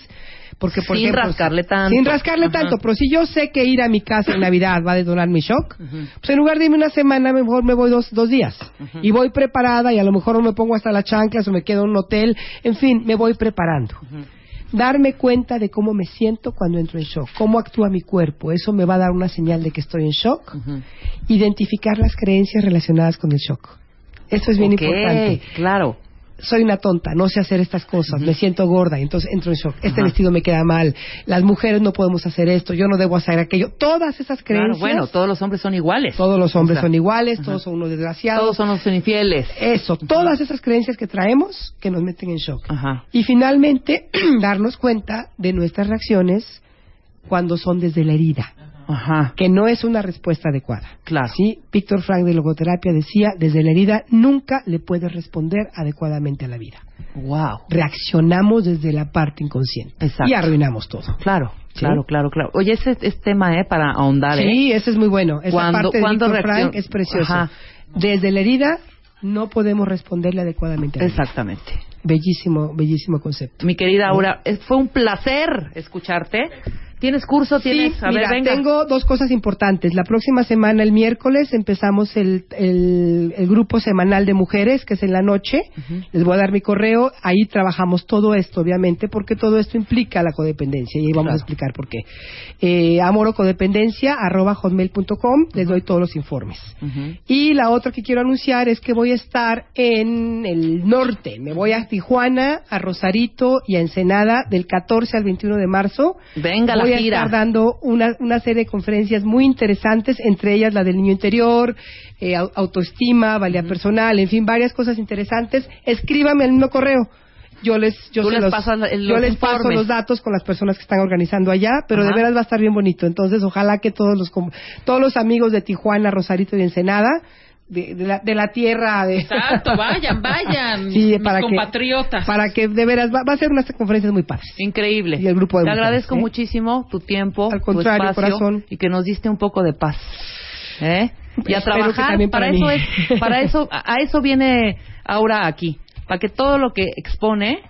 porque 0.58 0.80
por 0.82 0.96
Sin 0.96 1.06
ejemplo, 1.06 1.22
rascarle 1.24 1.64
tanto. 1.64 1.90
sin 1.90 2.04
rascarle 2.04 2.46
Ajá. 2.46 2.60
tanto, 2.60 2.76
pero 2.80 2.94
si 2.94 3.10
yo 3.10 3.26
sé 3.26 3.50
que 3.50 3.64
ir 3.64 3.80
a 3.82 3.88
mi 3.88 4.00
casa 4.00 4.32
en 4.34 4.40
Navidad 4.40 4.82
va 4.86 4.92
a 4.92 4.96
detonar 4.96 5.28
mi 5.28 5.40
shock, 5.40 5.76
pues 5.78 6.30
en 6.30 6.36
lugar 6.36 6.58
de 6.58 6.64
irme 6.64 6.76
una 6.76 6.90
semana, 6.90 7.32
mejor 7.32 7.64
me 7.64 7.74
voy 7.74 7.90
dos, 7.90 8.08
dos 8.12 8.28
días. 8.28 8.58
Y 9.02 9.10
voy 9.10 9.30
preparada 9.30 9.92
y 9.92 9.98
a 9.98 10.04
lo 10.04 10.12
mejor 10.12 10.36
no 10.36 10.42
me 10.42 10.52
pongo 10.52 10.74
hasta 10.74 10.90
las 10.90 11.04
chanclas 11.04 11.46
o 11.48 11.52
me 11.52 11.62
quedo 11.62 11.84
en 11.84 11.90
un 11.90 11.96
hotel. 11.96 12.36
En 12.64 12.76
fin, 12.76 13.02
me 13.04 13.14
voy 13.14 13.34
preparando. 13.34 13.94
Darme 14.72 15.14
cuenta 15.14 15.58
de 15.58 15.70
cómo 15.70 15.94
me 15.94 16.04
siento 16.04 16.52
cuando 16.52 16.78
entro 16.78 16.98
en 16.98 17.04
shock, 17.04 17.28
cómo 17.36 17.58
actúa 17.58 17.88
mi 17.88 18.02
cuerpo. 18.02 18.52
Eso 18.52 18.72
me 18.72 18.84
va 18.84 18.96
a 18.96 18.98
dar 18.98 19.10
una 19.10 19.28
señal 19.28 19.62
de 19.62 19.70
que 19.70 19.80
estoy 19.80 20.04
en 20.04 20.10
shock. 20.10 20.56
Identificar 21.28 21.98
las 21.98 22.14
creencias 22.14 22.64
relacionadas 22.64 23.16
con 23.16 23.32
el 23.32 23.38
shock. 23.38 23.78
Esto 24.28 24.50
es 24.50 24.58
bien 24.58 24.72
importante. 24.72 25.40
Claro. 25.54 25.96
Soy 26.40 26.62
una 26.62 26.76
tonta, 26.76 27.12
no 27.14 27.28
sé 27.28 27.40
hacer 27.40 27.60
estas 27.60 27.84
cosas, 27.84 28.20
me 28.20 28.32
siento 28.32 28.66
gorda 28.66 28.98
y 28.98 29.02
entonces 29.02 29.28
entro 29.32 29.50
en 29.50 29.56
shock. 29.56 29.74
Este 29.82 30.02
vestido 30.02 30.30
me 30.30 30.40
queda 30.40 30.62
mal, 30.64 30.94
las 31.26 31.42
mujeres 31.42 31.82
no 31.82 31.92
podemos 31.92 32.24
hacer 32.26 32.48
esto, 32.48 32.74
yo 32.74 32.86
no 32.86 32.96
debo 32.96 33.16
hacer 33.16 33.38
aquello. 33.38 33.70
Todas 33.76 34.20
esas 34.20 34.42
Claro, 34.42 34.62
creencias. 34.62 34.80
bueno, 34.80 35.06
todos 35.08 35.26
los 35.26 35.42
hombres 35.42 35.60
son 35.60 35.74
iguales. 35.74 36.16
Todos 36.16 36.38
los 36.38 36.54
hombres 36.54 36.78
O 36.78 36.80
sea, 36.80 36.86
son 36.88 36.94
iguales, 36.94 37.40
todos 37.42 37.62
son 37.62 37.74
unos 37.74 37.90
desgraciados. 37.90 38.40
Todos 38.42 38.56
son 38.56 38.68
los 38.68 38.86
infieles. 38.86 39.48
Eso, 39.60 39.96
todas 39.96 40.40
esas 40.40 40.60
creencias 40.60 40.96
que 40.96 41.06
traemos 41.08 41.74
que 41.80 41.90
nos 41.90 42.02
meten 42.02 42.30
en 42.30 42.36
shock. 42.36 42.64
Y 43.12 43.24
finalmente, 43.24 44.08
darnos 44.40 44.76
cuenta 44.76 45.30
de 45.38 45.52
nuestras 45.52 45.88
reacciones 45.88 46.62
cuando 47.28 47.56
son 47.56 47.78
desde 47.80 48.04
la 48.04 48.12
herida, 48.14 48.52
Ajá. 48.88 49.34
que 49.36 49.48
no 49.48 49.68
es 49.68 49.84
una 49.84 50.02
respuesta 50.02 50.48
adecuada. 50.48 50.88
Claro. 51.04 51.28
¿Sí? 51.36 51.58
Víctor 51.70 52.02
Frank 52.02 52.24
de 52.24 52.34
logoterapia 52.34 52.92
decía, 52.92 53.30
desde 53.38 53.62
la 53.62 53.70
herida 53.70 54.04
nunca 54.08 54.62
le 54.66 54.78
puedes 54.80 55.12
responder 55.12 55.68
adecuadamente 55.76 56.46
a 56.46 56.48
la 56.48 56.56
vida. 56.58 56.78
Wow. 57.14 57.60
Reaccionamos 57.68 58.64
desde 58.64 58.92
la 58.92 59.12
parte 59.12 59.44
inconsciente 59.44 59.94
Exacto. 60.04 60.30
y 60.30 60.34
arruinamos 60.34 60.88
todo. 60.88 61.16
Claro, 61.20 61.52
Sí. 61.74 61.80
claro, 61.80 62.04
claro, 62.04 62.30
claro. 62.30 62.50
Oye, 62.54 62.72
ese 62.72 62.96
es 63.02 63.20
tema, 63.20 63.54
¿eh? 63.60 63.64
Para 63.68 63.92
ahondar, 63.92 64.38
¿eh? 64.38 64.42
Sí, 64.50 64.72
ese 64.72 64.90
es 64.90 64.96
muy 64.96 65.08
bueno. 65.08 65.40
Esa 65.42 65.70
parte 65.70 65.98
de 65.98 66.08
Víctor 66.08 66.42
Frank 66.42 66.74
es 66.74 66.88
precioso. 66.88 67.32
Ajá. 67.32 67.50
Desde 67.94 68.32
la 68.32 68.40
herida 68.40 68.78
no 69.22 69.48
podemos 69.48 69.86
responderle 69.86 70.40
adecuadamente 70.40 70.98
a 70.98 71.02
la 71.02 71.08
vida. 71.08 71.22
Exactamente. 71.22 71.72
Bellísimo, 72.04 72.74
bellísimo 72.74 73.20
concepto. 73.20 73.66
Mi 73.66 73.74
querida 73.74 74.08
Aura, 74.08 74.40
es- 74.44 74.60
fue 74.60 74.76
un 74.76 74.88
placer 74.88 75.70
escucharte. 75.74 76.48
¿Tienes 77.00 77.26
curso? 77.26 77.60
¿Tienes? 77.60 77.94
Sí, 77.94 77.98
a 78.04 78.08
mira, 78.08 78.22
ver, 78.30 78.30
venga. 78.42 78.54
tengo 78.54 78.84
dos 78.86 79.04
cosas 79.04 79.30
importantes. 79.30 79.94
La 79.94 80.02
próxima 80.04 80.42
semana, 80.44 80.82
el 80.82 80.92
miércoles, 80.92 81.52
empezamos 81.52 82.16
el, 82.16 82.46
el, 82.56 83.34
el 83.36 83.46
grupo 83.48 83.80
semanal 83.80 84.26
de 84.26 84.34
mujeres, 84.34 84.84
que 84.84 84.94
es 84.94 85.02
en 85.02 85.12
la 85.12 85.22
noche. 85.22 85.62
Les 86.12 86.24
voy 86.24 86.34
a 86.34 86.38
dar 86.38 86.52
mi 86.52 86.60
correo. 86.60 87.12
Ahí 87.22 87.44
trabajamos 87.50 88.06
todo 88.06 88.34
esto, 88.34 88.60
obviamente, 88.60 89.08
porque 89.08 89.36
todo 89.36 89.58
esto 89.58 89.76
implica 89.76 90.22
la 90.22 90.32
codependencia. 90.32 91.00
Y 91.00 91.06
ahí 91.06 91.12
vamos 91.12 91.24
Claro. 91.28 91.34
a 91.34 91.36
explicar 91.36 91.72
por 91.72 91.88
qué. 91.88 91.98
Eh, 92.60 93.00
amorocodependencia, 93.00 94.14
arroba 94.18 94.54
hotmail.com. 94.54 95.46
Les 95.54 95.66
doy 95.68 95.82
todos 95.82 96.00
los 96.00 96.16
informes. 96.16 96.58
Y 97.26 97.54
la 97.54 97.70
otra 97.70 97.92
que 97.92 98.02
quiero 98.02 98.20
anunciar 98.22 98.68
es 98.68 98.80
que 98.80 98.92
voy 98.92 99.12
a 99.12 99.14
estar 99.14 99.66
en 99.74 100.44
el 100.46 100.86
norte. 100.88 101.38
Me 101.40 101.52
voy 101.52 101.72
a 101.72 101.86
Tijuana, 101.88 102.62
a 102.68 102.78
Rosarito 102.78 103.60
y 103.66 103.76
a 103.76 103.80
Ensenada 103.80 104.44
del 104.50 104.66
14 104.66 105.16
al 105.16 105.24
21 105.24 105.56
de 105.56 105.66
marzo. 105.66 106.16
Venga, 106.36 106.74
la 106.76 106.84
voy 106.90 106.98
a 106.98 107.02
gira. 107.02 107.16
estar 107.18 107.30
dando 107.30 107.78
una, 107.82 108.14
una 108.20 108.40
serie 108.40 108.64
de 108.64 108.70
conferencias 108.70 109.24
muy 109.24 109.44
interesantes, 109.44 110.18
entre 110.20 110.54
ellas 110.54 110.74
la 110.74 110.84
del 110.84 110.96
niño 110.96 111.12
interior, 111.12 111.74
eh, 112.20 112.34
au- 112.36 112.50
autoestima, 112.54 113.38
valía 113.38 113.62
personal, 113.62 114.18
en 114.18 114.28
fin, 114.28 114.44
varias 114.46 114.72
cosas 114.72 114.98
interesantes. 114.98 115.68
Escríbame 115.84 116.44
al 116.44 116.50
mismo 116.52 116.68
correo. 116.70 117.08
Yo 117.60 117.76
les, 117.76 117.94
yo 118.12 118.22
se 118.22 118.30
les 118.34 118.42
los- 118.42 118.50
pasas 118.52 118.78
el- 118.92 119.02
yo 119.06 119.14
los 119.14 119.20
les 119.20 119.36
paso 119.36 119.68
los 119.70 119.88
datos 119.88 120.20
con 120.20 120.32
las 120.32 120.44
personas 120.44 120.76
que 120.76 120.82
están 120.82 121.00
organizando 121.00 121.50
allá, 121.50 121.70
pero 121.88 122.02
Ajá. 122.02 122.10
de 122.10 122.16
veras 122.16 122.34
va 122.34 122.38
a 122.38 122.42
estar 122.42 122.60
bien 122.60 122.72
bonito. 122.72 123.04
Entonces, 123.04 123.42
ojalá 123.42 123.78
que 123.78 123.90
todos 123.90 124.16
los 124.16 124.30
todos 124.84 125.00
los 125.00 125.16
amigos 125.16 125.50
de 125.50 125.60
Tijuana, 125.60 126.12
Rosarito 126.12 126.56
y 126.56 126.62
Ensenada, 126.62 127.08
de, 127.68 127.94
de 127.94 128.06
la, 128.06 128.18
de 128.20 128.34
la 128.34 128.48
tierra 128.48 129.06
de 129.06 129.18
Exacto, 129.20 129.72
vayan, 129.76 130.22
vayan. 130.22 130.90
Sí, 130.90 131.12
mis 131.12 131.20
para 131.22 131.38
que- 131.38 131.42
compatriotas. 131.46 132.24
para 132.26 132.48
que 132.50 132.68
de 132.68 132.86
veras 132.86 133.10
va, 133.14 133.22
va 133.28 133.34
a 133.34 133.36
ser 133.36 133.50
unas 133.50 133.70
conferencias 133.72 134.12
muy 134.12 134.22
padres. 134.22 134.46
Increíble. 134.58 135.18
Y 135.20 135.26
el 135.26 135.34
grupo 135.34 135.58
de 135.58 135.64
Te 135.64 135.70
mujeres, 135.70 135.86
agradezco 135.86 136.14
¿eh? 136.14 136.18
muchísimo 136.18 136.86
tu 136.90 137.00
tiempo, 137.00 137.50
Al 137.52 137.60
contrario, 137.60 138.04
tu 138.04 138.10
espacio 138.10 138.38
corazón. 138.38 138.64
y 138.70 138.76
que 138.76 138.88
nos 138.88 139.04
diste 139.04 139.28
un 139.28 139.36
poco 139.38 139.62
de 139.62 139.72
paz. 139.74 139.96
¿Eh? 140.80 141.10
Y 141.46 141.54
a 141.54 141.60
trabajar, 141.60 142.18
para 142.30 142.48
eso 142.48 142.68
es, 142.70 142.82
para 143.20 143.40
eso, 143.42 143.68
a 143.70 143.94
a 143.94 143.96
eso 144.02 144.20
viene 144.20 144.76
Aura 145.04 145.46
aquí, 145.46 145.78
para 146.08 146.18
que 146.18 146.28
todo 146.28 146.58
lo 146.58 146.72
que 146.72 146.86
expone 146.96 147.60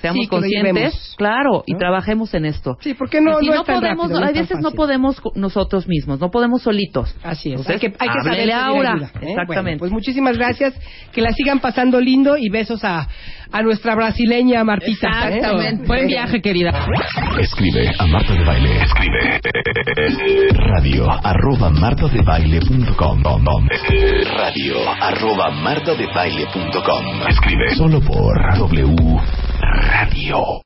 seamos 0.00 0.24
Sí, 0.24 0.28
conscientes, 0.28 1.14
claro, 1.16 1.62
y 1.66 1.76
trabajemos 1.76 2.32
en 2.34 2.46
esto. 2.46 2.76
Sí, 2.80 2.94
porque 2.94 3.20
no, 3.20 3.38
si 3.38 3.46
no 3.46 3.56
no, 3.56 3.64
podemos, 3.64 3.82
rápido, 3.82 4.20
no 4.20 4.26
tan 4.26 4.34
veces 4.34 4.58
no 4.60 4.70
podemos 4.72 5.22
nosotros 5.34 5.86
mismos, 5.86 6.20
no 6.20 6.30
podemos 6.30 6.62
solitos. 6.62 7.14
Así 7.22 7.52
es. 7.52 7.60
Entonces, 7.60 7.74
hay 7.74 7.90
que, 7.90 7.96
hay 7.98 8.08
que 8.08 8.22
saber 8.22 8.40
háblele 8.40 8.42
pedir 8.42 8.52
a 8.52 8.66
Aura. 8.66 8.92
ayuda, 8.92 9.06
¿eh? 9.06 9.30
Exactamente. 9.30 9.62
Bueno, 9.62 9.78
pues 9.78 9.92
muchísimas 9.92 10.36
gracias. 10.36 10.74
Que 11.12 11.20
la 11.20 11.32
sigan 11.32 11.60
pasando 11.60 12.00
lindo 12.00 12.36
y 12.36 12.48
besos 12.48 12.82
a, 12.84 13.08
a 13.52 13.62
nuestra 13.62 13.94
brasileña 13.94 14.64
Martita. 14.64 15.08
¿eh? 15.08 15.36
Exactamente. 15.36 15.86
Buen 15.86 16.06
viaje, 16.06 16.40
querida. 16.40 16.86
Escribe 17.38 17.90
a 17.98 18.06
Marta 18.06 18.34
de 18.34 18.44
Baile. 18.44 18.82
Escribe 18.82 19.40
radio 20.54 21.10
arroba 21.10 21.70
martadebaile.com 21.70 23.68
radio 24.36 24.76
arroba 25.00 25.50
martadebaile.com 25.50 27.28
Escribe 27.28 27.74
solo 27.76 28.00
por 28.00 28.34
W 28.58 29.20
Radio. 29.60 30.58